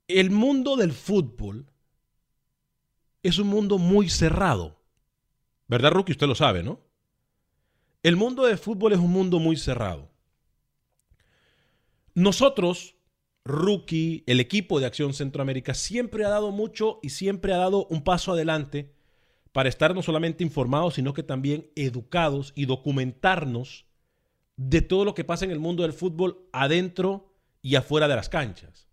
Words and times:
el 0.07 0.31
mundo 0.31 0.75
del 0.75 0.91
fútbol 0.91 1.65
es 3.23 3.39
un 3.39 3.47
mundo 3.47 3.77
muy 3.77 4.09
cerrado. 4.09 4.79
¿Verdad, 5.67 5.91
Rookie? 5.91 6.11
Usted 6.11 6.27
lo 6.27 6.35
sabe, 6.35 6.61
¿no? 6.61 6.79
El 8.05 8.17
mundo 8.17 8.45
del 8.45 8.59
fútbol 8.59 8.93
es 8.93 8.99
un 8.99 9.09
mundo 9.09 9.39
muy 9.39 9.57
cerrado. 9.57 10.11
Nosotros, 12.13 12.97
Rookie, 13.43 14.23
el 14.27 14.39
equipo 14.39 14.79
de 14.79 14.85
Acción 14.85 15.15
Centroamérica, 15.15 15.73
siempre 15.73 16.23
ha 16.23 16.29
dado 16.29 16.51
mucho 16.51 16.99
y 17.01 17.09
siempre 17.09 17.51
ha 17.51 17.57
dado 17.57 17.87
un 17.87 18.03
paso 18.03 18.33
adelante 18.33 18.93
para 19.53 19.69
estar 19.69 19.95
no 19.95 20.03
solamente 20.03 20.43
informados, 20.43 20.93
sino 20.93 21.15
que 21.15 21.23
también 21.23 21.71
educados 21.75 22.53
y 22.55 22.67
documentarnos 22.67 23.87
de 24.55 24.83
todo 24.83 25.03
lo 25.03 25.15
que 25.15 25.23
pasa 25.23 25.45
en 25.45 25.49
el 25.49 25.59
mundo 25.59 25.81
del 25.81 25.93
fútbol 25.93 26.47
adentro 26.53 27.33
y 27.63 27.73
afuera 27.73 28.07
de 28.07 28.17
las 28.17 28.29
canchas. 28.29 28.87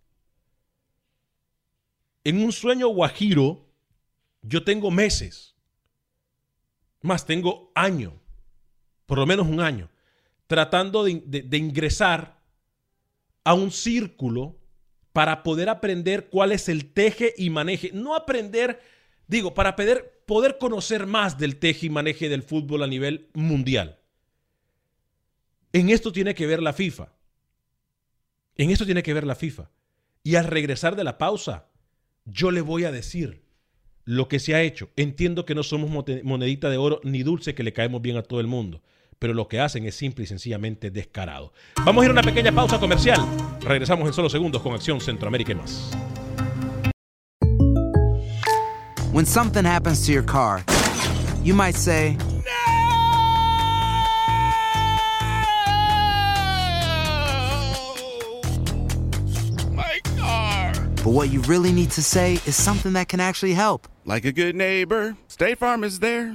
En 2.25 2.43
un 2.43 2.53
sueño 2.53 2.89
guajiro, 2.89 3.69
yo 4.41 4.65
tengo 4.65 4.91
meses, 4.91 5.55
más 7.03 7.27
tengo 7.27 7.73
año, 7.75 8.22
por 9.13 9.19
lo 9.19 9.27
menos 9.27 9.47
un 9.47 9.61
año, 9.61 9.91
tratando 10.47 11.05
de, 11.05 11.21
de 11.21 11.59
ingresar 11.59 12.41
a 13.45 13.53
un 13.53 13.71
círculo 13.71 14.59
para 15.13 15.43
poder 15.43 15.69
aprender 15.69 16.31
cuál 16.31 16.51
es 16.51 16.67
el 16.71 16.95
teje 16.95 17.35
y 17.37 17.51
maneje. 17.51 17.91
No 17.93 18.17
aprender, 18.17 18.81
digo, 19.27 19.53
para 19.53 19.77
poder, 19.77 20.23
poder 20.25 20.57
conocer 20.57 21.07
más 21.07 21.37
del 21.37 21.57
teje 21.57 21.89
y 21.89 21.91
maneje 21.91 22.31
del 22.31 22.43
fútbol 22.43 22.85
a 22.85 22.87
nivel 22.87 23.29
mundial. 23.35 23.99
En 25.75 25.91
esto 25.91 26.11
tiene 26.11 26.35
que 26.35 26.47
ver 26.47 26.63
la 26.63 26.73
FIFA. 26.73 27.13
En 28.57 28.71
esto 28.71 28.87
tiene 28.87 29.03
que 29.03 29.13
ver 29.13 29.27
la 29.27 29.35
FIFA. 29.35 29.69
Y 30.23 30.37
al 30.37 30.47
regresar 30.47 30.97
de 30.97 31.05
la 31.05 31.19
pausa, 31.19 31.69
yo 32.25 32.51
le 32.51 32.63
voy 32.63 32.85
a 32.85 32.93
decir 32.93 33.45
lo 34.07 34.27
que 34.29 34.39
se 34.39 34.55
ha 34.55 34.63
hecho. 34.63 34.89
Entiendo 34.97 35.45
que 35.45 35.55
no 35.55 35.63
somos 35.63 35.91
monedita 36.25 36.71
de 36.71 36.79
oro 36.79 37.03
ni 37.05 37.23
dulce 37.23 37.55
que 37.55 37.63
le 37.63 37.75
caemos 37.75 38.01
bien 38.01 38.17
a 38.17 38.23
todo 38.23 38.41
el 38.41 38.47
mundo, 38.47 38.83
pero 39.23 39.35
lo 39.35 39.47
que 39.47 39.61
hacen 39.61 39.87
es 39.87 39.95
simple 39.95 40.25
y 40.25 40.27
sencillamente 40.27 40.91
descarado. 40.91 41.53
Vamos 41.85 42.03
a 42.03 42.07
ir 42.07 42.11
a 42.11 42.13
una 42.13 42.23
pequeña 42.25 42.51
pausa 42.51 42.81
comercial. 42.81 43.21
Regresamos 43.61 44.09
en 44.09 44.13
solo 44.13 44.29
segundos 44.29 44.61
con 44.61 44.75
Acción 44.75 45.01
Centroamérica 45.01 45.53
y 45.53 45.55
más. 45.55 45.93
When 49.13 49.25
something 49.25 49.65
happens 49.65 50.05
to 50.07 50.13
your 50.13 50.25
car, 50.25 50.65
you 51.45 51.55
might 51.55 51.77
say, 51.77 52.17
But 61.05 61.11
what 61.13 61.31
you 61.31 61.43
really 61.43 61.71
need 61.71 61.93
to 61.93 62.03
say 62.03 62.41
is 62.45 62.57
something 62.57 62.95
that 62.95 63.07
can 63.09 63.21
actually 63.21 63.55
help. 63.55 63.87
Like 64.05 64.25
a 64.25 64.33
good 64.33 64.57
neighbor, 64.57 65.17
State 65.29 65.59
Farm 65.59 65.85
is 65.85 66.01
there. 66.01 66.35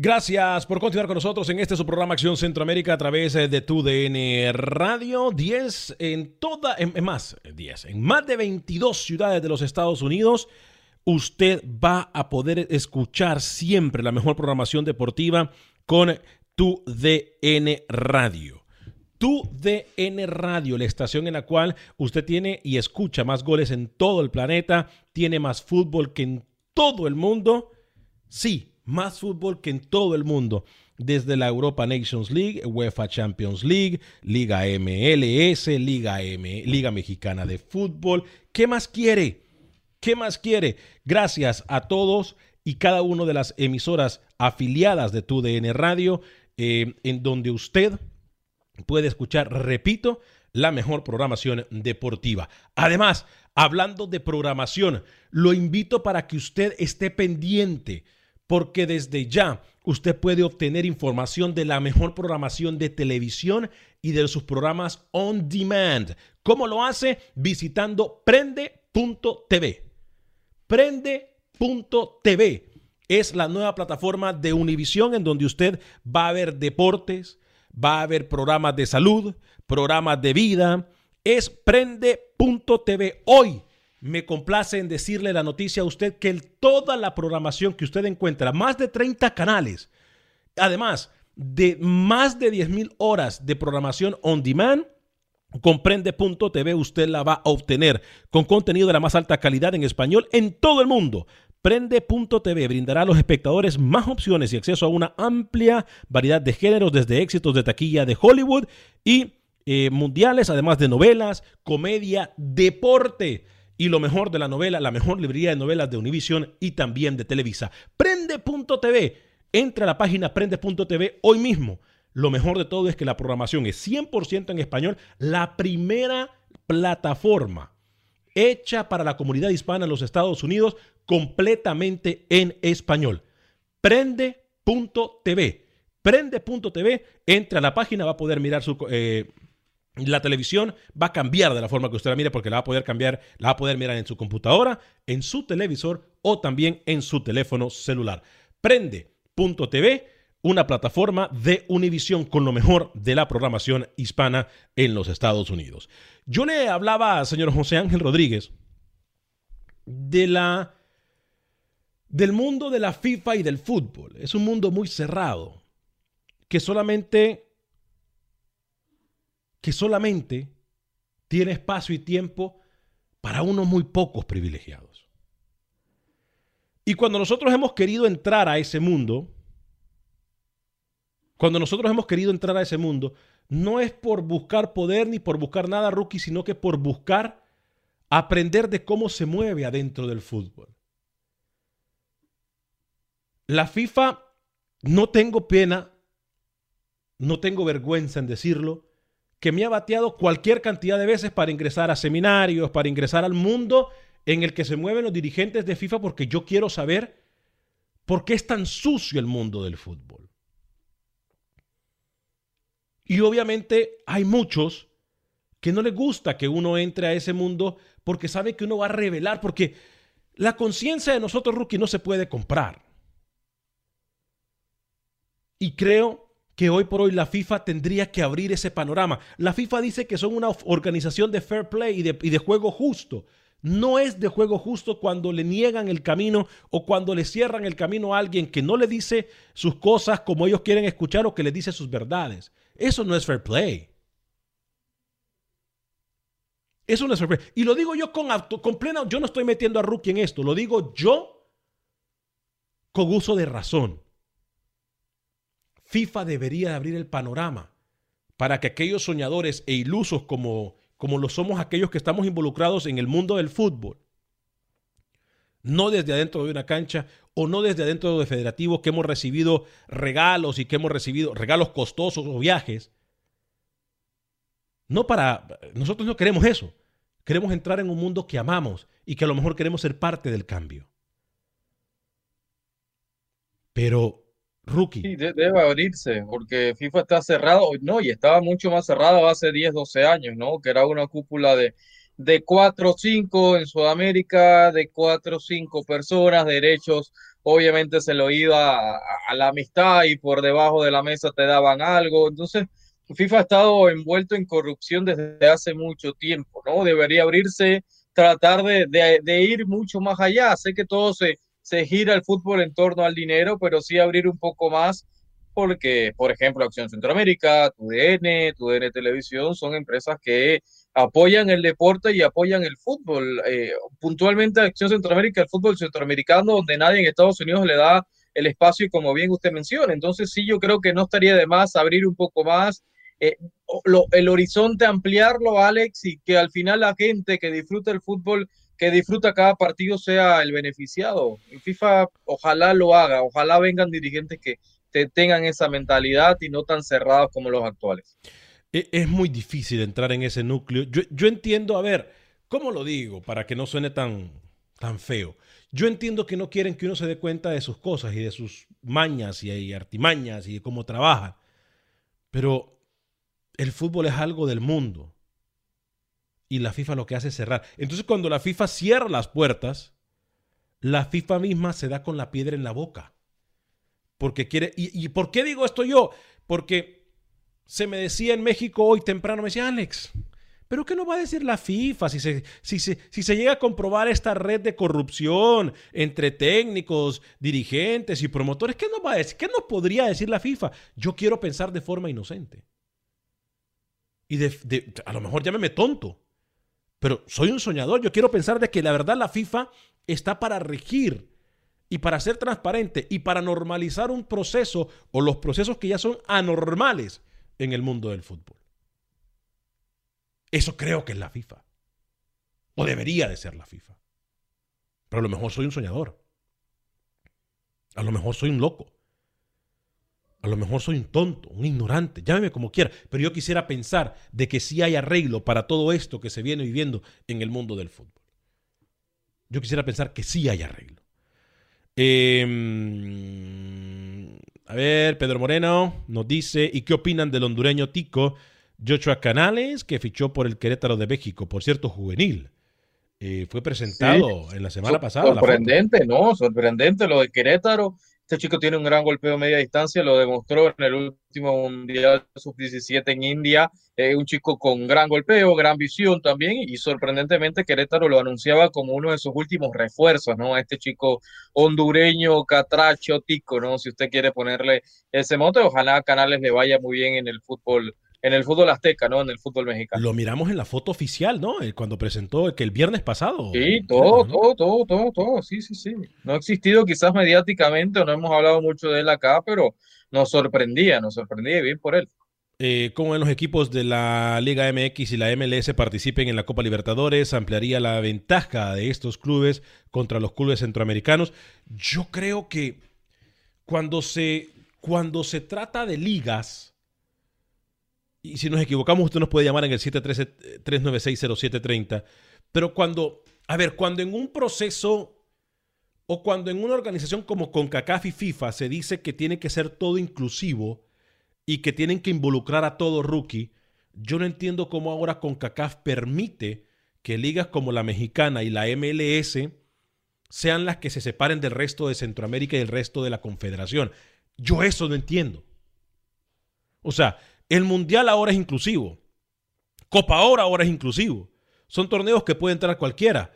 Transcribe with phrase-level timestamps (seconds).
[0.00, 3.60] Gracias por continuar con nosotros en este su programa Acción Centroamérica a través eh, de
[3.62, 9.60] tu DN Radio 10 en toda, más, 10, en más de 22 ciudades de los
[9.60, 10.46] Estados Unidos.
[11.02, 15.50] Usted va a poder escuchar siempre la mejor programación deportiva
[15.84, 16.16] con
[16.54, 18.64] tu DN Radio.
[19.18, 23.88] Tu DN Radio, la estación en la cual usted tiene y escucha más goles en
[23.88, 27.72] todo el planeta, tiene más fútbol que en todo el mundo.
[28.28, 30.64] Sí, más fútbol que en todo el mundo,
[30.96, 37.58] desde la Europa Nations League, UEFA Champions League, Liga MLS, Liga M, Liga Mexicana de
[37.58, 38.24] Fútbol.
[38.50, 39.42] ¿Qué más quiere?
[40.00, 40.76] ¿Qué más quiere?
[41.04, 46.22] Gracias a todos y cada una de las emisoras afiliadas de TUDN Radio,
[46.56, 48.00] eh, en donde usted
[48.86, 50.20] puede escuchar, repito,
[50.52, 52.48] la mejor programación deportiva.
[52.74, 58.04] Además, hablando de programación, lo invito para que usted esté pendiente
[58.48, 63.70] porque desde ya usted puede obtener información de la mejor programación de televisión
[64.02, 66.16] y de sus programas on demand.
[66.42, 67.18] ¿Cómo lo hace?
[67.36, 69.84] Visitando prende.tv.
[70.66, 71.58] Prende.tv
[73.08, 77.38] es la nueva plataforma de Univisión en donde usted va a ver deportes,
[77.72, 79.34] va a ver programas de salud,
[79.66, 80.88] programas de vida.
[81.24, 83.22] Es prende.tv.
[83.26, 83.62] Hoy
[84.00, 88.52] me complace en decirle la noticia a usted que toda la programación que usted encuentra,
[88.52, 89.90] más de 30 canales,
[90.56, 94.86] además de más de 10 mil horas de programación on demand,
[95.62, 100.28] comprende.tv usted la va a obtener con contenido de la más alta calidad en español
[100.32, 101.26] en todo el mundo.
[101.62, 106.92] Prende.tv brindará a los espectadores más opciones y acceso a una amplia variedad de géneros,
[106.92, 108.66] desde éxitos de taquilla de Hollywood
[109.04, 109.34] y
[109.66, 113.44] eh, mundiales, además de novelas, comedia, deporte
[113.78, 117.16] y lo mejor de la novela, la mejor librería de novelas de Univision y también
[117.16, 117.70] de Televisa.
[117.96, 119.16] Prende.tv.
[119.52, 121.80] Entra a la página prende.tv hoy mismo.
[122.12, 126.30] Lo mejor de todo es que la programación es 100% en español, la primera
[126.66, 127.72] plataforma
[128.34, 133.22] hecha para la comunidad hispana en los Estados Unidos completamente en español.
[133.80, 135.66] Prende.tv.
[136.02, 139.30] Prende.tv, entra a la página, va a poder mirar su, eh,
[140.06, 142.60] la televisión va a cambiar de la forma que usted la mire porque la va
[142.60, 146.40] a poder cambiar, la va a poder mirar en su computadora, en su televisor o
[146.40, 148.22] también en su teléfono celular.
[148.60, 150.06] Prende.tv,
[150.42, 155.88] una plataforma de Univision con lo mejor de la programación hispana en los Estados Unidos.
[156.26, 158.52] Yo le hablaba, señor José Ángel Rodríguez,
[159.84, 160.74] de la
[162.08, 164.16] del mundo de la FIFA y del fútbol.
[164.18, 165.62] Es un mundo muy cerrado
[166.48, 167.47] que solamente
[169.60, 170.52] que solamente
[171.28, 172.60] tiene espacio y tiempo
[173.20, 175.08] para unos muy pocos privilegiados.
[176.84, 179.34] Y cuando nosotros hemos querido entrar a ese mundo,
[181.38, 183.14] Cuando nosotros hemos querido entrar a ese mundo,
[183.48, 187.44] no es por buscar poder ni por buscar nada rookie, sino que por buscar
[188.10, 190.74] aprender de cómo se mueve adentro del fútbol.
[193.46, 194.24] La FIFA,
[194.82, 195.92] no tengo pena,
[197.18, 198.87] no tengo vergüenza en decirlo,
[199.40, 203.34] que me ha bateado cualquier cantidad de veces para ingresar a seminarios, para ingresar al
[203.34, 203.90] mundo
[204.26, 207.22] en el que se mueven los dirigentes de FIFA, porque yo quiero saber
[208.04, 210.28] por qué es tan sucio el mundo del fútbol.
[213.04, 214.88] Y obviamente hay muchos
[215.60, 218.86] que no les gusta que uno entre a ese mundo porque sabe que uno va
[218.86, 219.76] a revelar, porque
[220.34, 222.84] la conciencia de nosotros, rookie, no se puede comprar.
[225.58, 226.27] Y creo
[226.58, 229.20] que hoy por hoy la FIFA tendría que abrir ese panorama.
[229.36, 233.26] La FIFA dice que son una organización de fair play y de, juego justo.
[233.62, 237.76] No es de juego justo cuando le niegan el camino o cuando le cierran el
[237.76, 241.44] camino a alguien que no le dice sus cosas como ellos quieren escuchar o que
[241.44, 242.50] le dice sus verdades.
[242.74, 243.90] Eso no es fair play.
[246.88, 247.40] Eso no es fair play.
[247.54, 248.26] Y lo digo yo con,
[248.60, 251.48] con plena, yo no estoy metiendo a Rookie en esto, lo digo yo
[252.90, 254.07] con uso de razón.
[255.88, 257.72] FIFA debería abrir el panorama
[258.36, 262.98] para que aquellos soñadores e ilusos como, como lo somos aquellos que estamos involucrados en
[262.98, 263.96] el mundo del fútbol,
[265.62, 269.64] no desde adentro de una cancha o no desde adentro de federativos que hemos recibido
[269.88, 272.92] regalos y que hemos recibido regalos costosos o viajes.
[274.88, 276.74] No para nosotros no queremos eso.
[277.24, 280.30] Queremos entrar en un mundo que amamos y que a lo mejor queremos ser parte
[280.30, 280.86] del cambio.
[283.72, 284.27] Pero
[284.68, 285.02] Rookie.
[285.02, 289.72] Sí, debe abrirse, porque FIFA está cerrado, no, y estaba mucho más cerrado hace 10,
[289.72, 290.60] 12 años, ¿no?
[290.60, 291.74] Que era una cúpula de,
[292.16, 298.30] de 4 o 5 en Sudamérica, de 4 o 5 personas, derechos, obviamente se lo
[298.30, 302.64] iba a, la amistad y por debajo de la mesa te daban algo, entonces
[303.14, 306.84] FIFA ha estado envuelto en corrupción desde hace mucho tiempo, ¿no?
[306.84, 311.84] Debería abrirse, tratar de, de, de ir mucho más allá, sé que todo se se
[311.84, 315.06] gira el fútbol en torno al dinero, pero sí abrir un poco más
[315.52, 320.60] porque, por ejemplo, Acción Centroamérica, TUDN, TUDN Televisión son empresas que
[320.94, 323.42] apoyan el deporte y apoyan el fútbol.
[323.44, 328.46] Eh, puntualmente Acción Centroamérica, el fútbol centroamericano, donde nadie en Estados Unidos le da el
[328.46, 329.92] espacio y como bien usted menciona.
[329.92, 332.84] Entonces sí, yo creo que no estaría de más abrir un poco más
[333.20, 333.36] eh,
[333.84, 338.48] lo, el horizonte, ampliarlo, Alex, y que al final la gente que disfruta el fútbol
[338.78, 341.38] que disfruta cada partido sea el beneficiado.
[341.50, 344.58] En FIFA ojalá lo haga, ojalá vengan dirigentes que
[345.12, 348.16] tengan esa mentalidad y no tan cerrados como los actuales.
[348.72, 350.84] E, es muy difícil entrar en ese núcleo.
[350.84, 352.12] Yo, yo entiendo, a ver,
[352.46, 354.30] ¿cómo lo digo para que no suene tan,
[354.78, 355.36] tan feo?
[355.72, 358.30] Yo entiendo que no quieren que uno se dé cuenta de sus cosas y de
[358.30, 361.36] sus mañas y artimañas y de cómo trabaja.
[362.30, 362.80] Pero
[363.56, 365.14] el fútbol es algo del mundo
[366.48, 367.62] y la FIFA lo que hace es cerrar.
[367.76, 369.94] Entonces cuando la FIFA cierra las puertas,
[370.80, 373.14] la FIFA misma se da con la piedra en la boca.
[374.16, 374.72] Porque quiere...
[374.76, 376.10] ¿Y, por qué digo esto yo?
[376.46, 377.06] Porque
[377.66, 380.10] se me decía en México hoy temprano, me decía Alex,
[380.66, 383.58] ¿pero qué nos va a decir la FIFA si se, si, si se llega a
[383.58, 388.74] comprobar esta red de corrupción entre técnicos, dirigentes y promotores?
[388.74, 389.36] ¿Qué nos va a decir?
[389.36, 390.72] ¿Qué podría decir la FIFA?
[390.96, 392.64] Yo quiero pensar de forma inocente.
[394.26, 396.20] Y de, a lo mejor llámeme tonto,
[396.98, 398.02] pero soy un soñador.
[398.02, 399.70] Yo quiero pensar de que la verdad la FIFA
[400.06, 401.28] está para regir
[401.88, 406.18] y para ser transparente y para normalizar un proceso o los procesos que ya son
[406.26, 407.22] anormales
[407.58, 408.56] en el mundo del fútbol.
[410.50, 411.64] Eso creo que es la FIFA.
[412.74, 413.98] O debería de ser la FIFA.
[415.08, 416.22] Pero a lo mejor soy un soñador.
[417.94, 418.92] A lo mejor soy un loco.
[420.40, 424.14] A lo mejor soy un tonto, un ignorante, llámeme como quiera, pero yo quisiera pensar
[424.30, 427.74] de que sí hay arreglo para todo esto que se viene viviendo en el mundo
[427.74, 428.22] del fútbol.
[429.48, 431.02] Yo quisiera pensar que sí hay arreglo.
[431.96, 433.18] Em,
[434.66, 438.36] a ver, Pedro Moreno nos dice, ¿y qué opinan del hondureño tico
[438.86, 442.50] Joshua Canales, que fichó por el Querétaro de México, por cierto, juvenil?
[443.18, 445.34] Eh, fue presentado en la semana pasada.
[445.34, 446.36] Sorprendente, ¿no?
[446.36, 447.96] Sorprendente lo de Querétaro.
[448.30, 452.26] Este chico tiene un gran golpeo a media distancia, lo demostró en el último Mundial
[452.36, 453.70] Sub-17 en India.
[453.96, 459.12] Un chico con gran golpeo, gran visión también, y sorprendentemente Querétaro lo anunciaba como uno
[459.12, 460.58] de sus últimos refuerzos, ¿no?
[460.58, 461.22] Este chico
[461.54, 463.78] hondureño, catracho, tico, ¿no?
[463.78, 467.40] Si usted quiere ponerle ese mote, ojalá a Canales le vaya muy bien en el
[467.40, 469.20] fútbol en el fútbol azteca, ¿no?
[469.20, 470.02] En el fútbol mexicano.
[470.02, 471.60] Lo miramos en la foto oficial, ¿no?
[471.62, 473.52] Eh, cuando presentó que el viernes pasado.
[473.52, 475.94] Sí, todo, todo, todo, todo, todo, sí, sí, sí.
[476.24, 479.74] No ha existido quizás mediáticamente, no hemos hablado mucho de él acá, pero
[480.10, 482.08] nos sorprendía, nos sorprendía bien por él.
[482.60, 486.44] Eh, cómo en los equipos de la Liga MX y la MLS participen en la
[486.44, 489.62] Copa Libertadores, ampliaría la ventaja de estos clubes
[489.92, 491.32] contra los clubes centroamericanos.
[491.66, 492.80] Yo creo que
[493.64, 494.48] cuando se,
[494.80, 496.74] cuando se trata de ligas,
[498.22, 502.02] y si nos equivocamos, usted nos puede llamar en el 713-396-0730,
[502.52, 505.14] pero cuando, a ver, cuando en un proceso
[506.06, 509.70] o cuando en una organización como CONCACAF y FIFA se dice que tiene que ser
[509.70, 510.88] todo inclusivo,
[511.48, 513.54] y que tienen que involucrar a todo rookie,
[513.94, 516.66] yo no entiendo cómo ahora CONCACAF permite
[517.00, 519.48] que ligas como la mexicana y la MLS
[520.28, 523.92] sean las que se separen del resto de Centroamérica y del resto de la Confederación.
[524.36, 525.42] Yo eso no entiendo.
[526.82, 527.16] O sea,
[527.48, 528.98] el Mundial ahora es inclusivo.
[529.88, 531.30] Copa Oro ahora es inclusivo.
[531.66, 533.32] Son torneos que puede entrar cualquiera.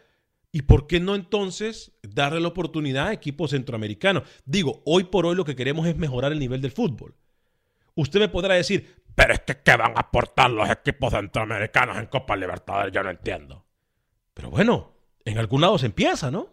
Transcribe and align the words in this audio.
¿Y 0.50 0.62
por 0.62 0.86
qué 0.86 1.00
no 1.00 1.14
entonces 1.14 1.92
darle 2.02 2.40
la 2.40 2.48
oportunidad 2.48 3.08
a 3.08 3.12
equipos 3.12 3.50
centroamericanos? 3.52 4.24
Digo, 4.44 4.82
hoy 4.84 5.04
por 5.04 5.24
hoy 5.24 5.34
lo 5.34 5.46
que 5.46 5.56
queremos 5.56 5.86
es 5.86 5.96
mejorar 5.96 6.32
el 6.32 6.38
nivel 6.38 6.60
del 6.60 6.72
fútbol. 6.72 7.14
Usted 7.94 8.20
me 8.20 8.28
podrá 8.28 8.54
decir, 8.54 9.02
pero 9.14 9.32
es 9.32 9.40
que 9.40 9.62
¿qué 9.62 9.76
van 9.76 9.96
a 9.96 10.00
aportar 10.00 10.50
los 10.50 10.68
equipos 10.68 11.12
centroamericanos 11.12 11.96
en 11.96 12.06
Copa 12.06 12.36
Libertadores? 12.36 12.92
Yo 12.92 13.02
no 13.02 13.10
entiendo. 13.10 13.66
Pero 14.34 14.50
bueno, 14.50 14.92
en 15.24 15.38
algún 15.38 15.62
lado 15.62 15.78
se 15.78 15.86
empieza, 15.86 16.30
¿no? 16.30 16.51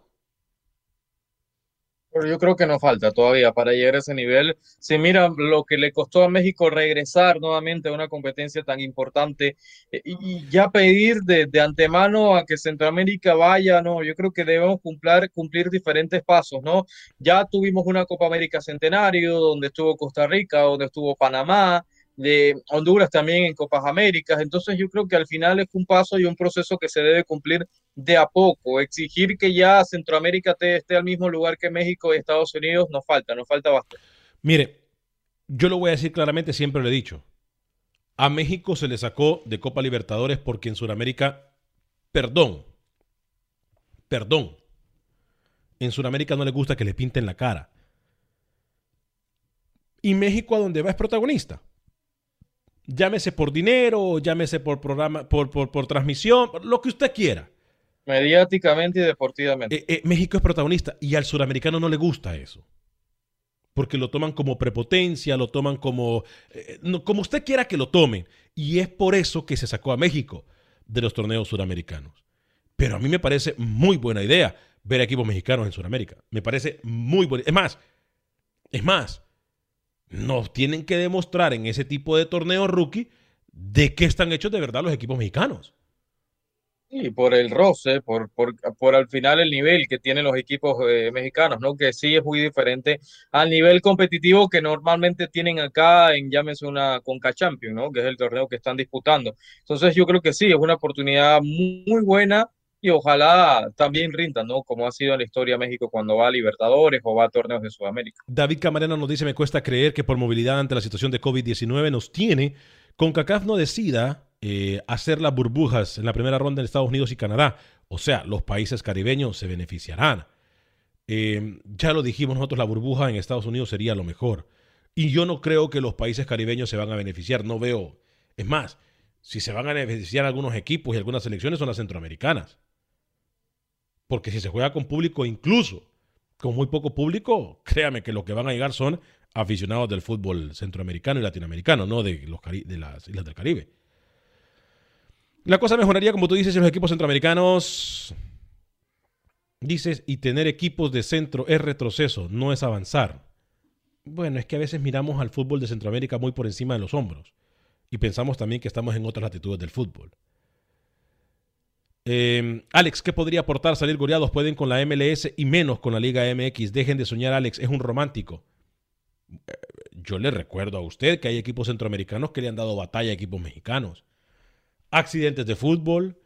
Pero 2.19 2.31
yo 2.31 2.37
creo 2.37 2.57
que 2.57 2.65
nos 2.65 2.81
falta 2.81 3.13
todavía 3.13 3.53
para 3.53 3.71
llegar 3.71 3.95
a 3.95 3.99
ese 3.99 4.13
nivel. 4.13 4.57
Si 4.77 4.97
mira 4.97 5.29
lo 5.37 5.63
que 5.63 5.77
le 5.77 5.93
costó 5.93 6.23
a 6.23 6.29
México 6.29 6.69
regresar 6.69 7.39
nuevamente 7.39 7.87
a 7.87 7.93
una 7.93 8.09
competencia 8.09 8.61
tan 8.61 8.81
importante 8.81 9.55
eh, 9.89 10.01
y, 10.03 10.45
ya 10.49 10.69
pedir 10.69 11.21
de, 11.21 11.47
antemano 11.61 12.35
a 12.35 12.45
que 12.45 12.57
Centroamérica 12.57 13.35
vaya, 13.35 13.81
no, 13.81 14.03
yo 14.03 14.15
creo 14.15 14.31
que 14.33 14.43
debemos 14.43 14.81
cumplir, 14.81 15.31
cumplir 15.31 15.69
diferentes 15.69 16.21
pasos, 16.21 16.61
¿no? 16.61 16.85
Ya 17.19 17.45
tuvimos 17.45 17.85
una 17.85 18.03
Copa 18.03 18.25
América 18.25 18.59
Centenario 18.59 19.39
donde 19.39 19.67
estuvo 19.67 19.95
Costa 19.95 20.27
Rica, 20.27 20.59
donde 20.63 20.87
estuvo 20.87 21.15
Panamá, 21.15 21.85
de 22.19 22.53
Honduras 22.69 23.09
también 23.09 23.45
en 23.45 23.53
Copas 23.53 23.85
Américas. 23.85 24.41
Entonces 24.41 24.77
yo 24.77 24.89
creo 24.89 25.07
que 25.07 25.15
al 25.15 25.25
final 25.25 25.59
es 25.61 25.67
un 25.71 25.85
paso 25.85 26.19
y 26.19 26.25
un 26.25 26.35
proceso 26.35 26.77
que 26.77 26.89
se 26.89 27.01
debe 27.01 27.23
cumplir 27.23 27.65
de 27.95 28.17
a 28.17 28.25
poco. 28.25 28.81
Exigir 28.81 29.37
que 29.37 29.53
ya 29.53 29.85
Centroamérica 29.85 30.55
esté 30.59 30.97
al 30.97 31.05
mismo 31.05 31.29
lugar 31.29 31.57
que 31.57 31.69
México 31.69 32.13
y 32.13 32.17
Estados 32.17 32.53
Unidos 32.53 32.89
nos 32.91 33.05
falta, 33.05 33.35
nos 33.35 33.47
falta 33.47 33.71
bastante. 33.71 34.03
Mire, 34.41 34.81
yo 35.47 35.69
lo 35.69 35.77
voy 35.77 35.89
a 35.89 35.91
decir 35.91 36.11
claramente, 36.11 36.51
siempre 36.51 36.81
lo 36.81 36.89
he 36.89 36.91
dicho. 36.91 37.23
A 38.17 38.29
México 38.29 38.75
se 38.75 38.89
le 38.89 38.97
sacó 38.97 39.41
de 39.45 39.61
Copa 39.61 39.81
Libertadores 39.81 40.39
porque 40.39 40.67
en 40.67 40.75
Sudamérica, 40.75 41.53
perdón, 42.11 42.65
perdón, 44.09 44.57
en 45.79 45.93
Sudamérica 45.93 46.35
no 46.35 46.43
le 46.43 46.51
gusta 46.51 46.75
que 46.75 46.83
le 46.83 46.93
pinten 46.93 47.25
la 47.25 47.35
cara. 47.35 47.69
Y 50.01 50.15
México 50.15 50.53
a 50.53 50.59
donde 50.59 50.81
va 50.81 50.89
es 50.89 50.97
protagonista. 50.97 51.61
Llámese 52.91 53.31
por 53.31 53.53
dinero, 53.53 54.17
llámese 54.17 54.59
por 54.59 54.81
programa, 54.81 55.29
por, 55.29 55.51
por, 55.51 55.85
transmisión, 55.85 56.49
lo 56.63 56.81
que 56.81 56.89
usted 56.89 57.13
quiera. 57.13 57.47
Mediáticamente 58.07 58.99
y 58.99 59.03
deportivamente. 59.03 59.75
Eh, 59.75 59.85
eh, 59.87 60.01
México 60.05 60.37
es 60.37 60.41
protagonista 60.41 60.97
y 60.99 61.13
al 61.13 61.23
suramericano 61.23 61.79
no 61.79 61.87
le 61.87 61.97
gusta 61.97 62.35
eso. 62.35 62.65
Porque 63.75 63.99
lo 63.99 64.09
toman 64.09 64.31
como 64.31 64.57
prepotencia, 64.57 65.37
lo 65.37 65.49
toman 65.49 65.77
como. 65.77 66.23
Eh, 66.49 66.79
como 67.03 67.21
usted 67.21 67.43
quiera 67.45 67.65
que 67.65 67.77
lo 67.77 67.89
tomen. 67.89 68.27
Y 68.55 68.79
es 68.79 68.87
por 68.87 69.13
eso 69.13 69.45
que 69.45 69.55
se 69.55 69.67
sacó 69.67 69.91
a 69.91 69.97
México 69.97 70.45
de 70.87 71.01
los 71.01 71.13
torneos 71.13 71.47
suramericanos. 71.47 72.23
Pero 72.75 72.95
a 72.95 72.99
mí 72.99 73.07
me 73.07 73.19
parece 73.19 73.53
muy 73.57 73.97
buena 73.97 74.23
idea 74.23 74.55
ver 74.83 75.01
equipos 75.01 75.27
mexicanos 75.27 75.67
en 75.67 75.73
Sudamérica. 75.73 76.17
Me 76.31 76.41
parece 76.41 76.79
muy 76.81 77.27
buena. 77.27 77.43
Es 77.45 77.53
más, 77.53 77.77
es 78.71 78.83
más, 78.83 79.21
nos 80.09 80.53
tienen 80.53 80.85
que 80.85 80.97
demostrar 80.97 81.53
en 81.53 81.65
ese 81.65 81.85
tipo 81.85 82.17
de 82.17 82.25
torneo 82.25 82.67
rookie 82.67 83.09
de 83.51 83.95
qué 83.95 84.05
están 84.05 84.31
hechos 84.31 84.51
de 84.51 84.59
verdad 84.59 84.83
los 84.83 84.93
equipos 84.93 85.17
mexicanos. 85.17 85.73
Y 86.91 87.11
por 87.11 87.35
el 87.35 87.51
roce, 87.51 88.01
por, 88.01 88.31
por, 88.31 88.55
por, 88.75 88.95
al 88.95 89.07
final 89.07 89.39
el 89.39 89.51
nivel 89.51 89.87
que 89.87 89.99
tienen 89.99 90.23
los 90.23 90.35
equipos 90.35 90.75
eh, 90.89 91.11
mexicanos, 91.13 91.59
¿no? 91.59 91.75
Que 91.75 91.93
sí 91.93 92.15
es 92.15 92.23
muy 92.23 92.39
diferente 92.41 92.99
al 93.31 93.51
nivel 93.51 93.79
competitivo 93.79 94.49
que 94.49 94.59
normalmente 94.59 95.27
tienen 95.27 95.59
acá 95.59 96.15
en, 96.15 96.31
llámese 96.31 96.65
una 96.65 96.99
Conca 97.01 97.31
Champions, 97.31 97.75
¿no? 97.75 97.91
Que 97.91 97.99
es 97.99 98.07
el 98.07 98.17
torneo 98.17 98.47
que 98.47 98.55
están 98.55 98.75
disputando. 98.75 99.35
Entonces 99.59 99.93
yo 99.93 100.07
creo 100.07 100.19
que 100.19 100.33
sí, 100.33 100.47
es 100.47 100.55
una 100.55 100.73
oportunidad 100.73 101.41
muy 101.43 102.03
buena 102.03 102.49
y 102.81 102.89
ojalá 102.89 103.69
también 103.75 104.13
rindan, 104.13 104.47
¿no? 104.47 104.63
Como 104.63 104.87
ha 104.87 104.91
sido 104.91 105.13
en 105.13 105.19
la 105.19 105.25
historia 105.25 105.55
de 105.55 105.59
México 105.59 105.89
cuando 105.89 106.15
va 106.15 106.27
a 106.27 106.31
Libertadores 106.31 107.01
o 107.03 107.15
va 107.15 107.25
a 107.25 107.29
torneos 107.29 107.61
de 107.61 107.69
Sudamérica. 107.69 108.21
David 108.27 108.59
Camarena 108.59 108.95
nos 108.95 109.09
dice, 109.09 109.25
me 109.25 109.33
cuesta 109.33 109.61
creer 109.61 109.93
que 109.93 110.03
por 110.03 110.17
movilidad 110.17 110.59
ante 110.59 110.75
la 110.75 110.81
situación 110.81 111.11
de 111.11 111.19
COVID-19 111.19 111.91
nos 111.91 112.11
tiene, 112.11 112.55
con 112.95 113.11
CACAF 113.11 113.45
no 113.45 113.57
decida 113.57 114.29
eh, 114.41 114.81
hacer 114.87 115.19
las 115.19 115.35
burbujas 115.35 115.97
en 115.97 116.05
la 116.05 116.13
primera 116.13 116.37
ronda 116.37 116.61
en 116.61 116.65
Estados 116.65 116.87
Unidos 116.87 117.11
y 117.11 117.17
Canadá. 117.17 117.57
O 117.89 117.97
sea, 117.97 118.23
los 118.23 118.43
países 118.43 118.81
caribeños 118.81 119.37
se 119.37 119.47
beneficiarán. 119.47 120.27
Eh, 121.07 121.59
ya 121.65 121.91
lo 121.91 122.03
dijimos 122.03 122.35
nosotros, 122.35 122.59
la 122.59 122.63
burbuja 122.63 123.09
en 123.09 123.15
Estados 123.15 123.45
Unidos 123.45 123.69
sería 123.69 123.95
lo 123.95 124.03
mejor. 124.03 124.47
Y 124.95 125.11
yo 125.11 125.25
no 125.25 125.41
creo 125.41 125.69
que 125.69 125.81
los 125.81 125.95
países 125.95 126.25
caribeños 126.25 126.69
se 126.69 126.77
van 126.77 126.91
a 126.91 126.95
beneficiar, 126.95 127.43
no 127.43 127.59
veo. 127.59 127.99
Es 128.37 128.45
más, 128.45 128.77
si 129.21 129.39
se 129.41 129.51
van 129.51 129.67
a 129.67 129.73
beneficiar 129.73 130.25
algunos 130.25 130.55
equipos 130.55 130.95
y 130.95 130.97
algunas 130.97 131.23
selecciones 131.23 131.59
son 131.59 131.67
las 131.67 131.77
centroamericanas. 131.77 132.57
Porque 134.09 134.31
si 134.31 134.41
se 134.41 134.49
juega 134.49 134.73
con 134.73 134.85
público, 134.85 135.23
incluso 135.23 135.83
con 136.37 136.55
muy 136.55 136.65
poco 136.65 136.95
público, 136.95 137.61
créame 137.63 138.01
que 138.01 138.11
lo 138.11 138.25
que 138.25 138.33
van 138.33 138.47
a 138.47 138.51
llegar 138.51 138.73
son 138.73 138.99
aficionados 139.35 139.87
del 139.87 140.01
fútbol 140.01 140.55
centroamericano 140.55 141.19
y 141.19 141.23
latinoamericano, 141.23 141.85
no 141.85 142.01
de, 142.01 142.25
los 142.25 142.39
de 142.41 142.77
las 142.79 143.07
islas 143.07 143.23
del 143.23 143.35
Caribe. 143.35 143.69
La 145.43 145.59
cosa 145.59 145.77
mejoraría, 145.77 146.11
como 146.11 146.27
tú 146.27 146.33
dices, 146.33 146.55
si 146.55 146.59
los 146.59 146.67
equipos 146.67 146.89
centroamericanos, 146.89 148.15
dices, 149.61 150.03
y 150.07 150.17
tener 150.17 150.47
equipos 150.47 150.91
de 150.91 151.03
centro 151.03 151.45
es 151.47 151.61
retroceso, 151.61 152.27
no 152.31 152.51
es 152.51 152.63
avanzar. 152.63 153.29
Bueno, 154.05 154.39
es 154.39 154.47
que 154.47 154.55
a 154.55 154.59
veces 154.59 154.81
miramos 154.81 155.21
al 155.21 155.29
fútbol 155.29 155.59
de 155.59 155.67
Centroamérica 155.67 156.17
muy 156.17 156.31
por 156.31 156.47
encima 156.47 156.73
de 156.73 156.79
los 156.79 156.95
hombros 156.95 157.31
y 157.91 157.99
pensamos 157.99 158.37
también 158.37 158.59
que 158.59 158.67
estamos 158.67 158.95
en 158.95 159.05
otras 159.05 159.21
latitudes 159.21 159.59
del 159.59 159.69
fútbol. 159.69 160.09
Em, 162.11 162.63
Alex, 162.73 163.03
¿qué 163.03 163.13
podría 163.13 163.41
aportar 163.41 163.75
salir 163.75 163.95
goleados? 163.95 164.31
Pueden 164.31 164.55
con 164.55 164.67
la 164.67 164.83
MLS 164.83 165.31
y 165.37 165.45
menos 165.45 165.79
con 165.79 165.93
la 165.93 165.99
Liga 165.99 166.23
MX. 166.33 166.73
Dejen 166.73 166.97
de 166.97 167.05
soñar, 167.05 167.33
Alex, 167.33 167.59
es 167.59 167.69
un 167.69 167.79
romántico. 167.79 168.41
Eh, 169.31 169.53
yo 169.91 170.17
le 170.17 170.31
recuerdo 170.31 170.79
a 170.79 170.81
usted 170.81 171.19
que 171.19 171.27
hay 171.27 171.37
equipos 171.37 171.67
centroamericanos 171.67 172.31
que 172.31 172.41
le 172.41 172.47
han 172.47 172.55
dado 172.55 172.75
batalla 172.75 173.11
a 173.11 173.13
equipos 173.13 173.39
mexicanos. 173.39 174.03
Accidentes 174.89 175.45
de 175.45 175.55
fútbol. 175.55 176.17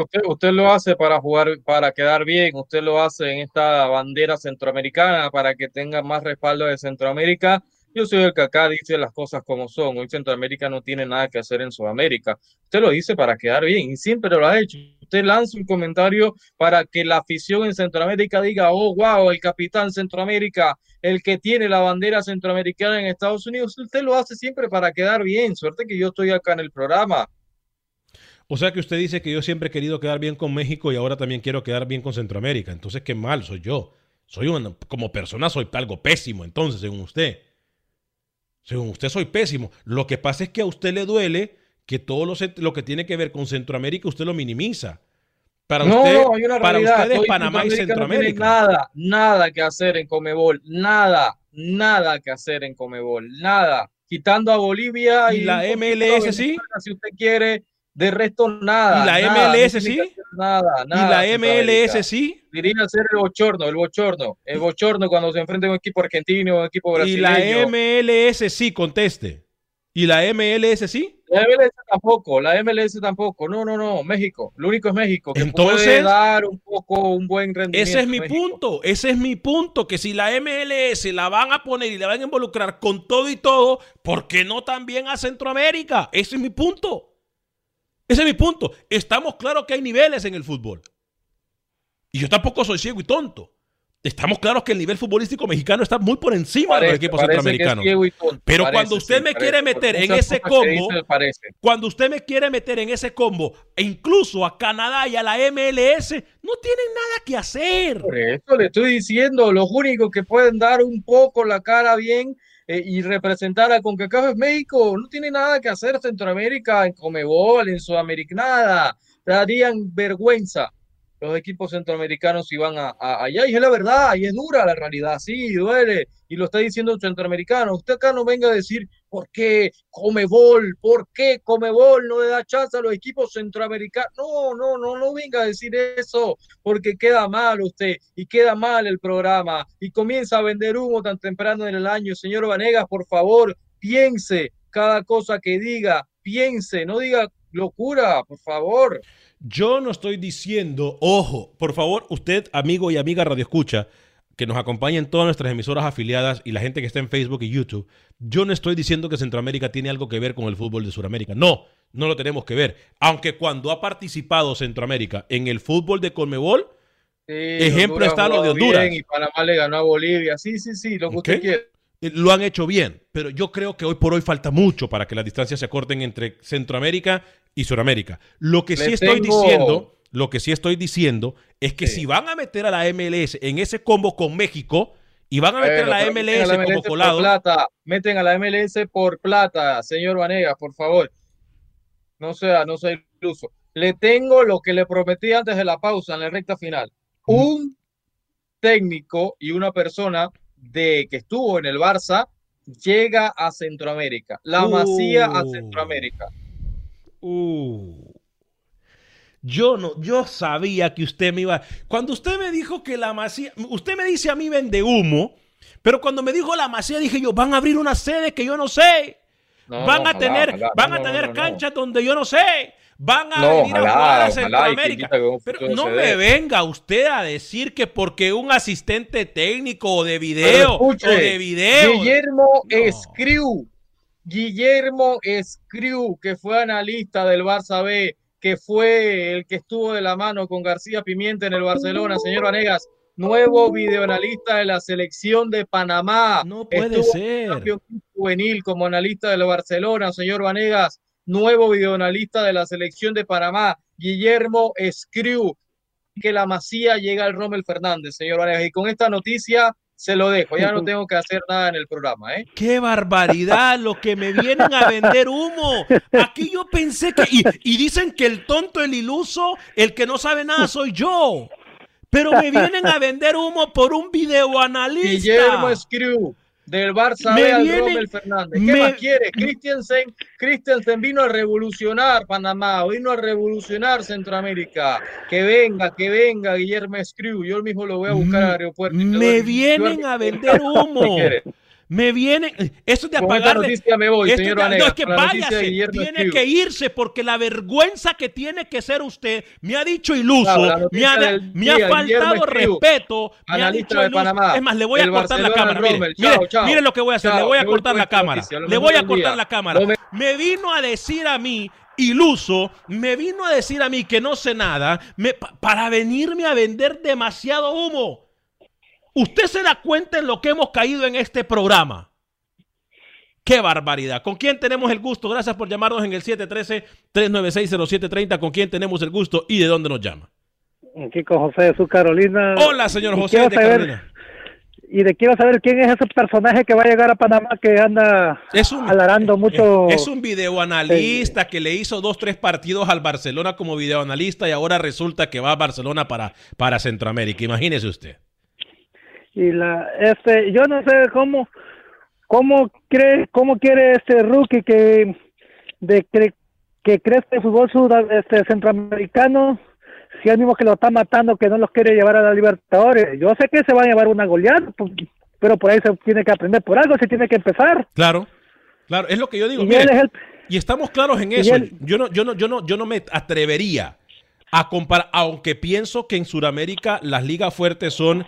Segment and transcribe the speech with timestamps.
[0.00, 2.56] usted, usted, lo hace para jugar, para quedar bien.
[2.56, 7.62] Usted lo hace en esta bandera centroamericana para que tenga más respaldo de Centroamérica
[7.96, 9.96] yo soy el que acá dice las cosas como son.
[9.96, 12.38] Hoy Centroamérica no tiene nada que hacer en Sudamérica.
[12.64, 14.76] Usted lo dice para quedar bien y siempre lo ha hecho.
[15.06, 19.92] Usted lanza un comentario para que la afición en Centroamérica diga, oh, wow, el capitán
[19.92, 23.78] Centroamérica, el que tiene la bandera centroamericana en Estados Unidos.
[23.78, 25.54] Usted lo hace siempre para quedar bien.
[25.54, 27.28] Suerte que yo estoy acá en el programa.
[28.48, 30.96] O sea que usted dice que yo siempre he querido quedar bien con México y
[30.96, 32.72] ahora también quiero quedar bien con Centroamérica.
[32.72, 33.92] Entonces, qué mal soy yo.
[34.26, 34.48] Soy
[34.88, 37.42] como persona, soy algo pésimo, entonces, según usted.
[38.62, 39.70] Según usted soy pésimo.
[39.84, 41.56] Lo que pasa es que a usted le duele
[41.86, 45.00] que todo lo, lo que tiene que ver con Centroamérica usted lo minimiza.
[45.66, 49.62] Para no, usted, no, hay una para ustedes Panamá y Centroamérica no nada, nada que
[49.62, 50.60] hacer en Comebol.
[50.64, 53.28] Nada, nada que hacer en Comebol.
[53.40, 53.90] Nada.
[54.08, 56.56] Quitando a Bolivia y, ¿Y la MLS sí?
[56.78, 57.64] Si usted quiere,
[57.94, 59.02] de resto nada.
[59.02, 59.98] ¿Y la nada, MLS sí?
[59.98, 61.26] hacer Nada, ¿Y nada.
[61.26, 61.38] la.
[61.38, 62.46] MLS sí?
[62.52, 64.38] Diría ser el bochorno, el bochorno.
[64.44, 67.62] El bochorno cuando se enfrenta a un equipo argentino o un equipo ¿Y brasileño.
[67.62, 68.70] la MLS sí?
[68.70, 69.45] Conteste.
[69.96, 71.18] ¿Y la MLS sí?
[71.28, 73.48] La MLS tampoco, la MLS tampoco.
[73.48, 74.02] No, no, no.
[74.02, 74.52] México.
[74.56, 75.32] Lo único es México.
[75.32, 77.90] Que puede Entonces, dar un poco un buen rendimiento.
[77.90, 78.38] Ese es mi México.
[78.38, 82.08] punto, ese es mi punto, que si la MLS la van a poner y la
[82.08, 86.10] van a involucrar con todo y todo, ¿por qué no también a Centroamérica?
[86.12, 87.16] Ese es mi punto.
[88.06, 88.72] Ese es mi punto.
[88.90, 90.82] Estamos claros que hay niveles en el fútbol.
[92.12, 93.55] Y yo tampoco soy ciego y tonto.
[94.06, 97.20] Estamos claros que el nivel futbolístico mexicano está muy por encima de los Parece- equipos
[97.20, 97.84] parece centroamericanos.
[98.44, 101.40] Pero parece, cuando usted sí, me parece, quiere meter en ese combo, parece.
[101.60, 105.36] cuando usted me quiere meter en ese combo, e incluso a Canadá y a la
[105.50, 108.00] MLS, no tienen nada que hacer.
[108.00, 112.36] Por eso le estoy diciendo, los únicos que pueden dar un poco la cara bien
[112.68, 114.94] eh, y representar a CONCACAF es México.
[114.96, 118.96] No tiene nada que hacer Centroamérica en Comebol, en Sudamérica, nada.
[119.24, 120.72] Darían vergüenza
[121.20, 123.46] los equipos centroamericanos si van a, a- allá.
[123.46, 126.08] Y es la verdad, y es dura la realidad, sí, duele.
[126.28, 127.74] Y lo está diciendo un centroamericano.
[127.74, 132.44] Usted acá no venga a decir por qué Comebol, por qué Comebol no le da
[132.44, 134.10] chance a los equipos centroamericanos.
[134.16, 138.86] No, no, no, no venga a decir eso porque queda mal usted y queda mal
[138.86, 142.14] el programa y comienza a vender humo tan temprano en el año.
[142.14, 149.00] Señor Vanegas, por favor, piense cada cosa que diga, piense, no diga locura, por favor.
[149.40, 153.88] Yo no estoy diciendo, ojo, por favor, usted, amigo y amiga Radio Escucha,
[154.36, 157.42] que nos acompaña en todas nuestras emisoras afiliadas y la gente que está en Facebook
[157.42, 157.86] y YouTube,
[158.18, 161.34] yo no estoy diciendo que Centroamérica tiene algo que ver con el fútbol de Sudamérica.
[161.34, 162.76] No, no lo tenemos que ver.
[163.00, 166.70] Aunque cuando ha participado Centroamérica en el fútbol de Conmebol,
[167.28, 168.94] Sí, Ejemplo Honduras está lo de bien Honduras.
[168.94, 170.38] Y Panamá le ganó a Bolivia.
[170.38, 171.68] Sí, sí, sí, lo que usted quiere.
[172.06, 175.06] Eh, lo han hecho bien, pero yo creo que hoy por hoy falta mucho para
[175.06, 177.22] que las distancias se acorten entre Centroamérica
[177.54, 178.18] y Sudamérica.
[178.38, 182.06] Lo que Le sí estoy tengo- diciendo, lo que sí estoy diciendo es que si
[182.06, 184.94] van a meter a la MLS en ese combo con México
[185.28, 188.22] y van a meter a la MLS, a la como por colado, plata, meten a
[188.22, 191.10] la MLS por plata, señor Vanegas, por favor.
[192.18, 193.50] No sea, no sea iluso.
[193.74, 196.90] Le tengo lo que le prometí antes de la pausa en la recta final.
[197.26, 197.76] Un
[198.60, 200.30] técnico y una persona
[200.72, 202.28] de que estuvo en el Barça
[202.84, 204.40] llega a Centroamérica.
[204.42, 205.50] La Masía a Uh.
[205.52, 206.26] Centroamérica.
[207.20, 208.12] Uh.
[209.42, 211.62] Yo no, yo sabía que usted me iba.
[211.86, 215.36] Cuando usted me dijo que la masía, usted me dice a mí vende humo,
[215.82, 218.56] pero cuando me dijo la masía dije yo, van a abrir una sede que yo
[218.56, 219.18] no sé.
[219.68, 220.72] No, van no, a ojalá, tener, ojalá.
[220.74, 222.74] van a no, tener canchas donde yo no sé.
[222.98, 225.08] Van a No, venir a jugar a Centroamérica.
[225.10, 230.72] Pero no me venga usted a decir que porque un asistente técnico o de video
[230.72, 231.92] escuche, o de video.
[231.92, 232.76] Guillermo No.
[232.78, 233.68] Escriu,
[234.24, 240.16] Guillermo Escriu, que fue analista del Barça B, que fue el que estuvo de la
[240.16, 245.66] mano con García Pimienta en el Barcelona, señor Vanegas, nuevo videoanalista de la selección de
[245.66, 246.42] Panamá.
[246.46, 247.78] No puede Estuvo ser.
[248.14, 254.72] juvenil como analista del Barcelona, señor Vanegas, nuevo videoanalista de la selección de Panamá, Guillermo
[254.76, 255.56] Escriu,
[256.20, 258.64] que la Masía llega al Rommel Fernández, señor Vanegas.
[258.64, 261.86] Y con esta noticia se lo dejo, ya no tengo que hacer nada en el
[261.86, 262.46] programa, ¿eh?
[262.54, 263.78] ¡Qué barbaridad!
[263.78, 265.86] Lo que me vienen a vender humo.
[266.12, 267.24] Aquí yo pensé que.
[267.30, 271.48] Y, y dicen que el tonto, el iluso, el que no sabe nada soy yo.
[272.08, 275.10] Pero me vienen a vender humo por un videoanalista.
[275.10, 278.60] Guillermo Escriu, del Barça B al viene- Rommel Fernández.
[278.60, 279.30] ¿Qué me- más quiere?
[279.30, 285.00] Christiansen, Christiansen vino a revolucionar Panamá, vino a revolucionar Centroamérica.
[285.30, 287.44] Que venga, que venga Guillermo Escriu.
[287.44, 288.96] Yo mismo lo voy a buscar al aeropuerto.
[288.96, 291.16] y te Me vienen a vender humo.
[291.88, 292.52] Me vienen.
[292.84, 293.68] Eso de Con esta apagarle.
[293.68, 295.88] noticia me voy, esto señor de- no, es que váyase.
[295.92, 300.52] Tiene que irse porque la vergüenza que tiene que ser usted me ha dicho iluso,
[300.62, 304.24] Claro, me ha, del me ha día, faltado respeto, me ha dicho de iluso.
[304.24, 305.80] Panamá, Es más, le voy a cortar la cámara.
[305.80, 306.66] Mire, mire, Chao, chao.
[306.66, 307.30] mire lo que voy a hacer.
[307.30, 308.42] Chao, le voy a cortar la cámara.
[308.68, 309.80] Le voy a cortar la cámara.
[309.80, 314.20] Me- Me vino a decir a mí iluso, me vino a decir a mí que
[314.20, 318.25] no sé nada, me- pa- para venirme a vender demasiado humo.
[319.16, 322.10] Usted se da cuenta en lo que hemos caído en este programa.
[323.44, 324.22] Qué barbaridad.
[324.22, 325.28] ¿Con quién tenemos el gusto?
[325.30, 328.38] Gracias por llamarnos en el 713-396-0730.
[328.38, 330.28] ¿Con quién tenemos el gusto y de dónde nos llama?
[331.06, 332.54] Aquí con José de su Carolina.
[332.58, 334.12] Hola, señor José de saber- Carolina.
[334.88, 337.78] y de quiero saber quién es ese personaje que va a llegar a Panamá que
[337.80, 339.88] anda es un, alarando mucho.
[339.88, 344.78] Es un videoanalista que le hizo dos, tres partidos al Barcelona como videoanalista y ahora
[344.78, 347.44] resulta que va a Barcelona para, para Centroamérica.
[347.44, 348.16] Imagínese usted.
[349.36, 351.48] Y la, este, yo no sé cómo,
[352.26, 355.14] cómo cree, cómo quiere este rookie que,
[355.78, 356.32] de, que,
[356.82, 359.60] que crezca el fútbol sud, este, centroamericano
[360.22, 363.20] si es mismo que lo está matando, que no los quiere llevar a la Libertadores.
[363.20, 364.92] Yo sé que se va a llevar una goleada, pues,
[365.38, 367.86] pero por ahí se tiene que aprender, por algo se tiene que empezar.
[367.94, 368.26] Claro,
[368.86, 369.64] claro, es lo que yo digo.
[369.64, 369.74] Y,
[370.48, 371.54] y estamos claros en eso.
[371.80, 373.96] yo no, yo no, yo no, yo no me atrevería
[374.52, 378.24] a comparar, aunque pienso que en Sudamérica las ligas fuertes son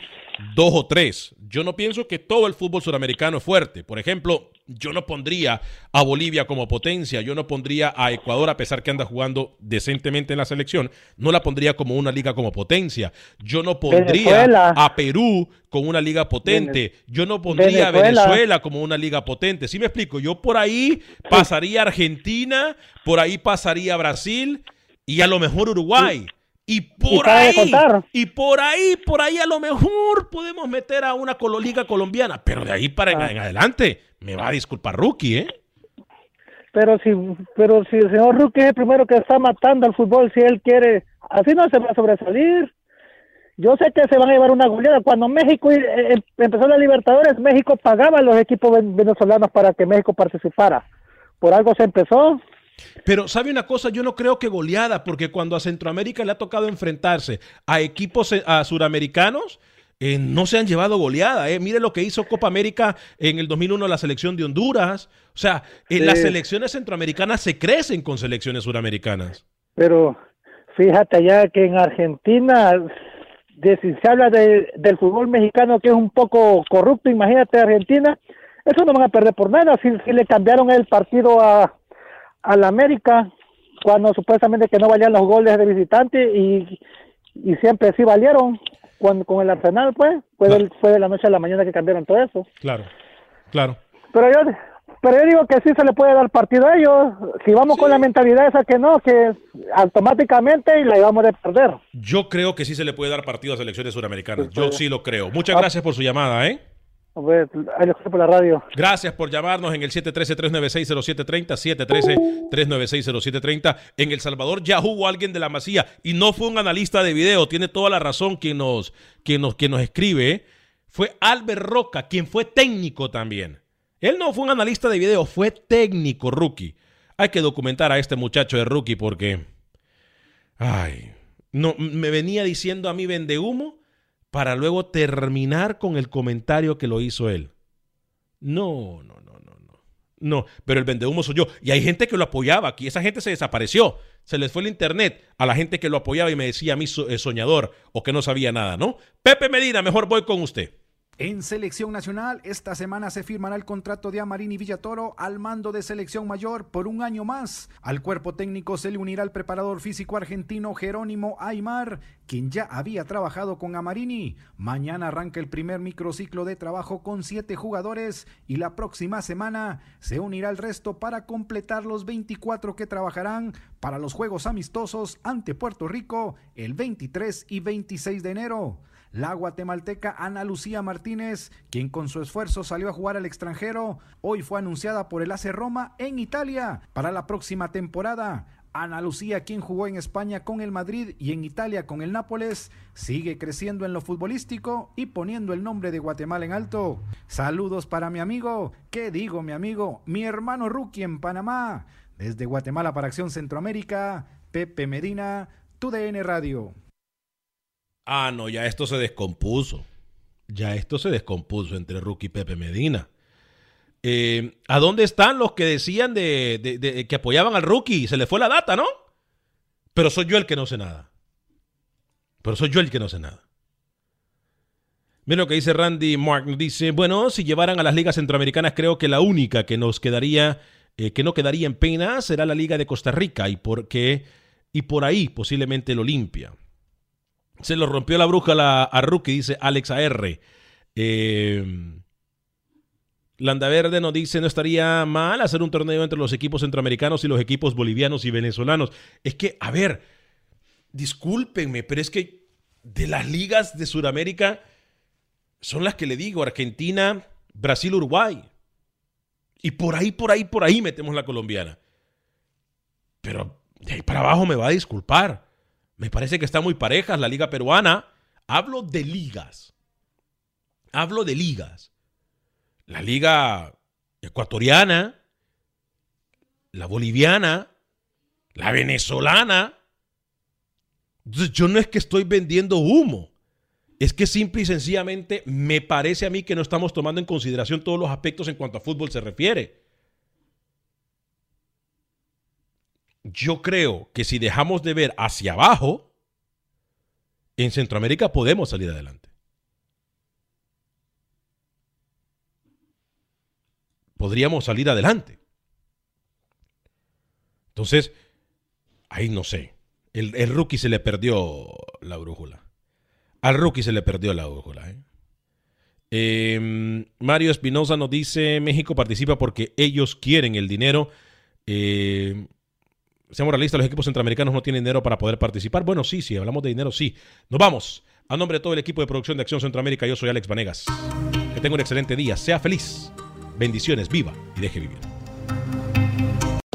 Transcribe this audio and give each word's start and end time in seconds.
dos 0.54 0.72
o 0.74 0.86
tres. 0.86 1.34
Yo 1.48 1.64
no 1.64 1.76
pienso 1.76 2.06
que 2.06 2.18
todo 2.18 2.46
el 2.46 2.54
fútbol 2.54 2.82
suramericano 2.82 3.38
es 3.38 3.42
fuerte. 3.42 3.82
Por 3.82 3.98
ejemplo, 3.98 4.50
yo 4.66 4.92
no 4.92 5.06
pondría 5.06 5.62
a 5.92 6.02
Bolivia 6.02 6.46
como 6.46 6.68
potencia, 6.68 7.22
yo 7.22 7.34
no 7.34 7.46
pondría 7.46 7.94
a 7.96 8.12
Ecuador, 8.12 8.50
a 8.50 8.56
pesar 8.56 8.82
que 8.82 8.90
anda 8.90 9.06
jugando 9.06 9.56
decentemente 9.60 10.34
en 10.34 10.38
la 10.38 10.44
selección, 10.44 10.90
no 11.16 11.32
la 11.32 11.42
pondría 11.42 11.74
como 11.74 11.96
una 11.96 12.12
liga 12.12 12.34
como 12.34 12.52
potencia. 12.52 13.12
Yo 13.38 13.62
no 13.62 13.80
pondría 13.80 14.72
a 14.76 14.94
Perú 14.94 15.48
con 15.70 15.88
una 15.88 16.00
liga 16.00 16.28
potente, 16.28 16.94
yo 17.06 17.24
no 17.24 17.40
pondría 17.40 17.88
a 17.88 17.90
Venezuela 17.90 18.60
como 18.60 18.82
una 18.82 18.98
liga 18.98 19.24
potente. 19.24 19.68
¿Sí 19.68 19.78
me 19.78 19.86
explico? 19.86 20.20
Yo 20.20 20.40
por 20.42 20.56
ahí 20.56 21.02
pasaría 21.30 21.80
a 21.80 21.86
Argentina, 21.86 22.76
por 23.04 23.20
ahí 23.20 23.38
pasaría 23.38 23.94
a 23.94 23.98
Brasil 23.98 24.64
y 25.06 25.22
a 25.22 25.26
lo 25.26 25.38
mejor 25.38 25.70
Uruguay. 25.70 26.26
Y 26.70 26.82
por 26.82 27.26
ahí, 27.26 27.72
y 28.12 28.26
por 28.26 28.60
ahí, 28.60 28.94
por 29.06 29.22
ahí 29.22 29.38
a 29.38 29.46
lo 29.46 29.58
mejor 29.58 30.28
podemos 30.30 30.68
meter 30.68 31.02
a 31.02 31.14
una 31.14 31.34
liga 31.62 31.86
colombiana, 31.86 32.42
pero 32.44 32.62
de 32.62 32.70
ahí 32.70 32.90
para 32.90 33.12
en 33.12 33.22
ah. 33.22 33.42
adelante, 33.44 34.02
me 34.20 34.36
va 34.36 34.48
a 34.48 34.50
disculpar 34.50 34.94
Rookie, 34.94 35.38
¿eh? 35.38 35.46
Pero 36.74 36.98
si, 36.98 37.10
pero 37.56 37.84
si 37.84 37.96
el 37.96 38.10
señor 38.10 38.38
Rookie 38.38 38.60
es 38.60 38.66
el 38.66 38.74
primero 38.74 39.06
que 39.06 39.14
está 39.14 39.38
matando 39.38 39.86
al 39.86 39.94
fútbol, 39.94 40.30
si 40.34 40.40
él 40.40 40.60
quiere, 40.60 41.04
así 41.30 41.54
no 41.54 41.70
se 41.70 41.78
va 41.78 41.86
a 41.86 41.94
sobresalir. 41.94 42.70
Yo 43.56 43.74
sé 43.78 43.90
que 43.90 44.02
se 44.02 44.18
van 44.18 44.28
a 44.28 44.32
llevar 44.34 44.50
una 44.50 44.68
goleada. 44.68 45.00
Cuando 45.00 45.26
México 45.26 45.70
eh, 45.70 45.78
eh, 45.78 46.20
empezó 46.36 46.68
la 46.68 46.76
Libertadores, 46.76 47.38
México 47.38 47.78
pagaba 47.78 48.18
a 48.18 48.22
los 48.22 48.36
equipos 48.36 48.78
venezolanos 48.82 49.50
para 49.52 49.72
que 49.72 49.86
México 49.86 50.12
participara. 50.12 50.84
Por 51.38 51.54
algo 51.54 51.74
se 51.74 51.84
empezó. 51.84 52.38
Pero 53.04 53.28
sabe 53.28 53.50
una 53.50 53.66
cosa, 53.66 53.90
yo 53.90 54.02
no 54.02 54.14
creo 54.14 54.38
que 54.38 54.48
goleada, 54.48 55.04
porque 55.04 55.30
cuando 55.30 55.56
a 55.56 55.60
Centroamérica 55.60 56.24
le 56.24 56.32
ha 56.32 56.38
tocado 56.38 56.68
enfrentarse 56.68 57.40
a 57.66 57.80
equipos 57.80 58.32
eh, 58.32 58.42
a 58.46 58.64
suramericanos, 58.64 59.58
eh, 60.00 60.16
no 60.20 60.46
se 60.46 60.58
han 60.58 60.66
llevado 60.66 60.96
goleada. 60.96 61.50
Eh. 61.50 61.58
Mire 61.58 61.80
lo 61.80 61.92
que 61.92 62.02
hizo 62.02 62.24
Copa 62.24 62.46
América 62.46 62.96
en 63.18 63.38
el 63.38 63.48
2001 63.48 63.88
la 63.88 63.98
selección 63.98 64.36
de 64.36 64.44
Honduras. 64.44 65.08
O 65.34 65.38
sea, 65.38 65.64
en 65.88 66.06
las 66.06 66.20
selecciones 66.20 66.72
centroamericanas 66.72 67.40
se 67.40 67.58
crecen 67.58 68.02
con 68.02 68.18
selecciones 68.18 68.64
suramericanas. 68.64 69.44
Pero 69.74 70.16
fíjate 70.76 71.24
ya 71.24 71.48
que 71.48 71.64
en 71.64 71.78
Argentina, 71.78 72.72
de, 73.56 73.76
si 73.80 73.92
se 73.94 74.08
habla 74.08 74.30
del 74.30 74.98
fútbol 74.98 75.28
mexicano 75.28 75.80
que 75.80 75.88
es 75.88 75.94
un 75.94 76.10
poco 76.10 76.64
corrupto, 76.68 77.10
imagínate 77.10 77.58
Argentina, 77.58 78.18
eso 78.64 78.84
no 78.84 78.92
van 78.92 79.02
a 79.02 79.08
perder 79.08 79.34
por 79.34 79.50
nada. 79.50 79.76
Si, 79.82 79.88
si 80.04 80.12
le 80.12 80.26
cambiaron 80.26 80.70
el 80.70 80.86
partido 80.86 81.40
a, 81.40 81.77
al 82.48 82.64
América 82.64 83.30
cuando 83.84 84.12
supuestamente 84.14 84.68
que 84.68 84.78
no 84.78 84.88
valían 84.88 85.12
los 85.12 85.22
goles 85.22 85.56
de 85.56 85.66
visitante 85.66 86.36
y, 86.36 86.80
y 87.34 87.54
siempre 87.56 87.92
sí 87.96 88.02
valieron 88.02 88.58
cuando 88.98 89.24
con 89.24 89.42
el 89.42 89.50
Arsenal 89.50 89.92
pues 89.94 90.22
fue, 90.36 90.70
fue 90.80 90.92
de 90.92 90.98
la 90.98 91.08
noche 91.08 91.26
a 91.26 91.30
la 91.30 91.38
mañana 91.38 91.64
que 91.64 91.72
cambiaron 91.72 92.04
todo 92.04 92.22
eso. 92.22 92.46
Claro 92.60 92.84
claro. 93.50 93.76
Pero 94.12 94.32
yo 94.32 94.52
pero 95.00 95.18
yo 95.18 95.24
digo 95.26 95.46
que 95.46 95.60
sí 95.60 95.70
se 95.76 95.84
le 95.84 95.92
puede 95.92 96.12
dar 96.14 96.28
partido 96.30 96.66
a 96.66 96.76
ellos. 96.76 97.14
Si 97.44 97.52
vamos 97.52 97.76
con 97.76 97.90
la 97.90 97.98
mentalidad 97.98 98.48
esa 98.48 98.64
que 98.64 98.78
no 98.78 98.98
que 98.98 99.32
automáticamente 99.74 100.80
y 100.80 100.84
la 100.84 100.98
íbamos 100.98 101.24
a 101.24 101.32
perder. 101.32 101.76
Yo 101.92 102.28
creo 102.28 102.54
que 102.54 102.64
sí 102.64 102.74
se 102.74 102.84
le 102.84 102.94
puede 102.94 103.10
dar 103.10 103.24
partido 103.24 103.54
a 103.54 103.56
selecciones 103.56 103.94
suramericanas. 103.94 104.50
Yo 104.50 104.72
sí 104.72 104.88
lo 104.88 105.02
creo. 105.02 105.30
Muchas 105.30 105.56
gracias 105.56 105.84
por 105.84 105.94
su 105.94 106.02
llamada 106.02 106.46
eh 106.48 106.60
Gracias 108.74 109.12
por 109.12 109.30
llamarnos 109.30 109.74
en 109.74 109.82
el 109.82 109.90
713-396-0730, 109.90 112.48
713-396-0730. 112.50 113.76
En 113.96 114.12
El 114.12 114.20
Salvador 114.20 114.62
ya 114.62 114.80
hubo 114.80 115.08
alguien 115.08 115.32
de 115.32 115.40
la 115.40 115.48
Masía 115.48 115.86
y 116.02 116.14
no 116.14 116.32
fue 116.32 116.48
un 116.48 116.58
analista 116.58 117.02
de 117.02 117.12
video, 117.12 117.48
tiene 117.48 117.68
toda 117.68 117.90
la 117.90 117.98
razón 117.98 118.36
quien 118.36 118.58
nos, 118.58 118.92
quien 119.24 119.40
nos, 119.40 119.54
quien 119.54 119.72
nos 119.72 119.80
escribe. 119.80 120.44
Fue 120.86 121.16
Albert 121.20 121.62
Roca, 121.62 122.08
quien 122.08 122.26
fue 122.26 122.44
técnico 122.44 123.10
también. 123.10 123.60
Él 124.00 124.16
no 124.18 124.32
fue 124.32 124.44
un 124.44 124.50
analista 124.50 124.88
de 124.88 124.98
video, 124.98 125.24
fue 125.24 125.50
técnico, 125.50 126.30
rookie. 126.30 126.76
Hay 127.16 127.30
que 127.30 127.40
documentar 127.40 127.92
a 127.92 127.98
este 127.98 128.16
muchacho 128.16 128.56
de 128.56 128.64
rookie 128.64 128.96
porque... 128.96 129.46
Ay, 130.56 131.12
no, 131.52 131.74
me 131.78 132.10
venía 132.10 132.44
diciendo 132.44 132.88
a 132.88 132.94
mí 132.94 133.06
vende 133.06 133.38
humo 133.38 133.77
para 134.30 134.56
luego 134.56 134.86
terminar 134.86 135.78
con 135.78 135.96
el 135.96 136.08
comentario 136.08 136.78
que 136.78 136.86
lo 136.86 137.00
hizo 137.00 137.30
él. 137.30 137.50
No, 138.40 139.02
no, 139.02 139.20
no, 139.20 139.38
no, 139.40 139.58
no. 139.60 139.84
No, 140.20 140.46
pero 140.64 140.80
el 140.80 140.84
vendehumo 140.84 141.22
soy 141.22 141.36
yo. 141.36 141.46
Y 141.62 141.70
hay 141.70 141.82
gente 141.82 142.08
que 142.08 142.16
lo 142.16 142.24
apoyaba 142.24 142.68
aquí. 142.68 142.86
Esa 142.86 143.02
gente 143.02 143.20
se 143.20 143.30
desapareció. 143.30 143.98
Se 144.24 144.38
les 144.38 144.52
fue 144.52 144.62
el 144.62 144.68
internet 144.68 145.24
a 145.38 145.46
la 145.46 145.54
gente 145.54 145.80
que 145.80 145.88
lo 145.88 145.98
apoyaba 145.98 146.30
y 146.30 146.36
me 146.36 146.46
decía 146.46 146.74
a 146.74 146.76
mí 146.76 146.84
eh, 147.08 147.18
soñador 147.18 147.72
o 147.92 148.02
que 148.02 148.12
no 148.12 148.22
sabía 148.22 148.52
nada, 148.52 148.76
¿no? 148.76 148.98
Pepe 149.22 149.48
Medina, 149.48 149.82
mejor 149.82 150.06
voy 150.06 150.24
con 150.24 150.42
usted. 150.42 150.74
En 151.20 151.42
selección 151.42 151.90
nacional, 151.90 152.40
esta 152.44 152.76
semana 152.76 153.10
se 153.10 153.24
firmará 153.24 153.56
el 153.56 153.64
contrato 153.64 154.12
de 154.12 154.20
Amarini 154.20 154.56
Villatoro 154.56 155.16
al 155.18 155.40
mando 155.40 155.72
de 155.72 155.82
selección 155.82 156.28
mayor 156.28 156.68
por 156.68 156.86
un 156.86 157.02
año 157.02 157.24
más. 157.24 157.70
Al 157.82 158.02
cuerpo 158.02 158.36
técnico 158.36 158.76
se 158.76 158.92
le 158.92 158.98
unirá 158.98 159.24
el 159.24 159.32
preparador 159.32 159.80
físico 159.80 160.16
argentino 160.16 160.72
Jerónimo 160.74 161.36
Aymar, 161.40 161.98
quien 162.28 162.52
ya 162.52 162.68
había 162.70 163.04
trabajado 163.04 163.58
con 163.58 163.74
Amarini. 163.74 164.36
Mañana 164.56 165.08
arranca 165.08 165.40
el 165.40 165.48
primer 165.48 165.80
microciclo 165.80 166.44
de 166.44 166.54
trabajo 166.54 167.02
con 167.02 167.24
siete 167.24 167.56
jugadores 167.56 168.28
y 168.46 168.54
la 168.54 168.76
próxima 168.76 169.20
semana 169.20 169.80
se 169.98 170.20
unirá 170.20 170.50
el 170.50 170.56
resto 170.56 171.00
para 171.00 171.26
completar 171.26 171.84
los 171.84 172.04
24 172.04 172.76
que 172.76 172.86
trabajarán 172.86 173.54
para 173.80 173.98
los 173.98 174.12
Juegos 174.12 174.46
Amistosos 174.46 175.18
ante 175.24 175.56
Puerto 175.56 175.88
Rico 175.88 176.36
el 176.54 176.74
23 176.74 177.46
y 177.48 177.58
26 177.58 178.22
de 178.22 178.30
enero. 178.30 178.78
La 179.12 179.32
guatemalteca 179.32 180.14
Ana 180.18 180.44
Lucía 180.44 180.82
Martínez, 180.82 181.50
quien 181.70 181.88
con 181.88 182.08
su 182.08 182.20
esfuerzo 182.20 182.62
salió 182.62 182.90
a 182.90 182.92
jugar 182.92 183.16
al 183.16 183.24
extranjero, 183.24 183.98
hoy 184.20 184.42
fue 184.42 184.58
anunciada 184.58 185.08
por 185.08 185.22
el 185.22 185.32
AC 185.32 185.46
Roma 185.46 185.94
en 185.98 186.18
Italia 186.18 186.82
para 186.92 187.10
la 187.10 187.26
próxima 187.26 187.72
temporada. 187.72 188.46
Ana 188.74 189.00
Lucía, 189.00 189.44
quien 189.44 189.60
jugó 189.60 189.86
en 189.86 189.96
España 189.96 190.44
con 190.44 190.60
el 190.60 190.70
Madrid 190.70 191.16
y 191.18 191.32
en 191.32 191.42
Italia 191.42 191.86
con 191.86 192.02
el 192.02 192.12
Nápoles, 192.12 192.70
sigue 192.92 193.38
creciendo 193.38 193.86
en 193.86 193.94
lo 193.94 194.02
futbolístico 194.02 194.92
y 194.94 195.06
poniendo 195.06 195.54
el 195.54 195.64
nombre 195.64 195.90
de 195.90 195.98
Guatemala 195.98 196.44
en 196.44 196.52
alto. 196.52 197.02
Saludos 197.28 197.86
para 197.86 198.10
mi 198.10 198.20
amigo, 198.20 198.72
¿qué 198.90 199.10
digo 199.10 199.42
mi 199.42 199.52
amigo? 199.52 200.02
Mi 200.04 200.24
hermano 200.24 200.68
Rookie 200.68 201.02
en 201.02 201.18
Panamá. 201.18 201.86
Desde 202.18 202.44
Guatemala 202.44 202.92
para 202.92 203.06
Acción 203.06 203.30
Centroamérica, 203.30 204.26
Pepe 204.50 204.86
Medina, 204.86 205.48
TUDN 205.78 206.22
Radio. 206.22 206.74
Ah, 208.10 208.32
no, 208.32 208.48
ya 208.48 208.64
esto 208.64 208.86
se 208.86 208.96
descompuso. 208.96 209.84
Ya 210.46 210.74
esto 210.74 210.98
se 210.98 211.10
descompuso 211.10 211.76
entre 211.76 212.00
Rookie 212.00 212.28
y 212.28 212.30
Pepe 212.30 212.56
Medina. 212.56 213.10
Eh, 214.02 214.56
¿A 214.66 214.78
dónde 214.78 215.04
están 215.04 215.38
los 215.38 215.52
que 215.52 215.66
decían 215.66 216.14
de, 216.14 217.06
que 217.06 217.16
apoyaban 217.16 217.54
al 217.54 217.60
Rookie? 217.60 218.06
Se 218.06 218.16
le 218.16 218.26
fue 218.26 218.40
la 218.40 218.48
data, 218.48 218.76
¿no? 218.76 218.86
Pero 219.92 220.08
soy 220.08 220.24
yo 220.24 220.38
el 220.38 220.46
que 220.46 220.56
no 220.56 220.64
sé 220.64 220.78
nada. 220.78 221.10
Pero 222.40 222.56
soy 222.56 222.70
yo 222.70 222.80
el 222.80 222.88
que 222.88 222.98
no 222.98 223.10
sé 223.10 223.18
nada. 223.18 223.46
Mira 225.26 225.42
lo 225.42 225.46
que 225.46 225.56
dice 225.56 225.74
Randy 225.74 226.16
Mark. 226.16 226.46
Dice, 226.56 226.92
bueno, 226.92 227.28
si 227.28 227.44
llevaran 227.44 227.78
a 227.78 227.82
las 227.82 227.94
ligas 227.94 228.14
centroamericanas, 228.14 228.72
creo 228.74 228.96
que 228.96 229.08
la 229.08 229.20
única 229.20 229.66
que 229.66 229.76
nos 229.76 230.00
quedaría, 230.00 230.62
eh, 230.96 231.12
que 231.12 231.24
no 231.24 231.34
quedaría 231.34 231.66
en 231.66 231.74
pena 231.74 232.22
será 232.22 232.46
la 232.46 232.54
Liga 232.54 232.78
de 232.78 232.86
Costa 232.86 233.10
Rica 233.10 233.50
y, 233.50 233.60
y 234.72 234.82
por 234.82 235.04
ahí 235.04 235.28
posiblemente 235.28 235.92
el 235.92 235.98
Olimpia. 235.98 236.54
Se 237.60 237.76
lo 237.76 237.86
rompió 237.86 238.18
la 238.18 238.26
bruja 238.26 238.84
a 238.84 239.00
Rookie, 239.00 239.32
dice 239.32 239.56
Alex 239.60 239.90
AR. 239.90 240.38
Eh, 240.94 241.98
Landaverde 243.38 244.00
nos 244.00 244.12
dice, 244.12 244.40
no 244.40 244.48
estaría 244.48 245.04
mal 245.06 245.40
hacer 245.40 245.62
un 245.62 245.70
torneo 245.70 246.02
entre 246.02 246.18
los 246.18 246.32
equipos 246.32 246.62
centroamericanos 246.62 247.22
y 247.22 247.28
los 247.28 247.40
equipos 247.40 247.74
bolivianos 247.74 248.24
y 248.24 248.32
venezolanos. 248.32 248.90
Es 249.22 249.36
que, 249.36 249.56
a 249.60 249.70
ver, 249.70 250.02
discúlpenme, 250.92 251.84
pero 251.84 252.00
es 252.00 252.10
que 252.10 252.48
de 252.82 253.06
las 253.06 253.28
ligas 253.28 253.76
de 253.78 253.86
Sudamérica, 253.86 254.60
son 255.60 255.84
las 255.84 255.94
que 255.94 256.06
le 256.06 256.16
digo, 256.16 256.42
Argentina, 256.42 257.26
Brasil, 257.54 257.94
Uruguay. 257.94 258.42
Y 259.62 259.72
por 259.72 259.94
ahí, 259.94 260.12
por 260.12 260.30
ahí, 260.30 260.44
por 260.44 260.64
ahí 260.64 260.82
metemos 260.82 261.14
la 261.14 261.24
colombiana. 261.24 261.78
Pero 263.20 263.60
de 263.80 263.94
ahí 263.94 264.02
para 264.02 264.20
abajo 264.20 264.46
me 264.46 264.54
va 264.54 264.68
a 264.68 264.70
disculpar. 264.70 265.47
Me 265.98 266.10
parece 266.10 266.38
que 266.38 266.44
está 266.44 266.60
muy 266.60 266.74
parejas 266.74 267.18
la 267.18 267.28
liga 267.28 267.50
peruana. 267.50 268.06
Hablo 268.46 268.82
de 268.82 269.04
ligas. 269.04 269.74
Hablo 270.92 271.24
de 271.24 271.34
ligas. 271.34 271.92
La 272.86 273.02
liga 273.02 273.74
ecuatoriana, 274.22 275.20
la 276.72 276.86
boliviana, 276.86 277.70
la 278.54 278.72
venezolana. 278.72 279.76
Yo 281.24 281.68
no 281.68 281.78
es 281.80 281.88
que 281.88 281.98
estoy 281.98 282.24
vendiendo 282.24 282.78
humo. 282.78 283.32
Es 283.98 284.12
que 284.12 284.28
simple 284.28 284.62
y 284.62 284.66
sencillamente 284.66 285.42
me 285.44 285.80
parece 285.80 286.26
a 286.26 286.30
mí 286.30 286.44
que 286.44 286.54
no 286.54 286.62
estamos 286.62 286.92
tomando 286.92 287.20
en 287.20 287.26
consideración 287.26 287.82
todos 287.82 287.98
los 287.98 288.08
aspectos 288.08 288.46
en 288.46 288.54
cuanto 288.54 288.78
a 288.78 288.80
fútbol 288.80 289.10
se 289.10 289.20
refiere. 289.20 289.77
Yo 293.32 293.62
creo 293.62 294.10
que 294.12 294.24
si 294.24 294.38
dejamos 294.38 294.82
de 294.82 294.94
ver 294.94 295.14
hacia 295.16 295.52
abajo, 295.52 296.12
en 297.56 297.70
Centroamérica 297.70 298.32
podemos 298.32 298.70
salir 298.70 298.90
adelante. 298.90 299.28
Podríamos 304.16 304.64
salir 304.64 304.90
adelante. 304.90 305.38
Entonces, 307.68 308.12
ahí 309.08 309.28
no 309.28 309.44
sé. 309.44 309.74
El, 310.12 310.34
el 310.34 310.48
rookie 310.48 310.78
se 310.78 310.88
le 310.88 310.98
perdió 310.98 311.68
la 312.00 312.16
brújula. 312.16 312.64
Al 313.40 313.54
rookie 313.54 313.82
se 313.82 313.92
le 313.92 314.02
perdió 314.02 314.34
la 314.34 314.46
brújula. 314.46 314.90
¿eh? 314.90 314.96
Em, 316.10 317.04
Mario 317.18 317.50
Espinosa 317.50 317.96
nos 317.96 318.10
dice, 318.10 318.60
México 318.60 318.94
participa 318.94 319.38
porque 319.38 319.74
ellos 319.76 320.16
quieren 320.16 320.54
el 320.54 320.68
dinero. 320.68 321.10
Eh, 321.66 322.46
seamos 323.30 323.52
realistas, 323.52 323.78
los 323.78 323.86
equipos 323.86 324.04
centroamericanos 324.04 324.54
no 324.54 324.62
tienen 324.62 324.84
dinero 324.84 325.02
para 325.02 325.18
poder 325.18 325.38
participar. 325.38 325.84
Bueno, 325.84 326.04
sí, 326.04 326.22
sí, 326.22 326.36
hablamos 326.36 326.62
de 326.62 326.70
dinero, 326.70 326.92
sí. 326.92 327.14
Nos 327.48 327.58
vamos. 327.58 328.04
A 328.28 328.36
nombre 328.36 328.58
de 328.58 328.62
todo 328.62 328.74
el 328.74 328.78
equipo 328.78 329.00
de 329.00 329.06
producción 329.06 329.38
de 329.38 329.42
Acción 329.42 329.60
Centroamérica, 329.60 330.06
yo 330.06 330.14
soy 330.14 330.28
Alex 330.28 330.46
Vanegas. 330.46 330.84
Que 331.54 331.60
tenga 331.60 331.74
un 331.74 331.80
excelente 331.80 332.14
día, 332.14 332.36
sea 332.36 332.60
feliz, 332.60 333.10
bendiciones, 333.58 334.08
viva 334.08 334.34
y 334.54 334.60
deje 334.60 334.80
vivir. 334.80 335.07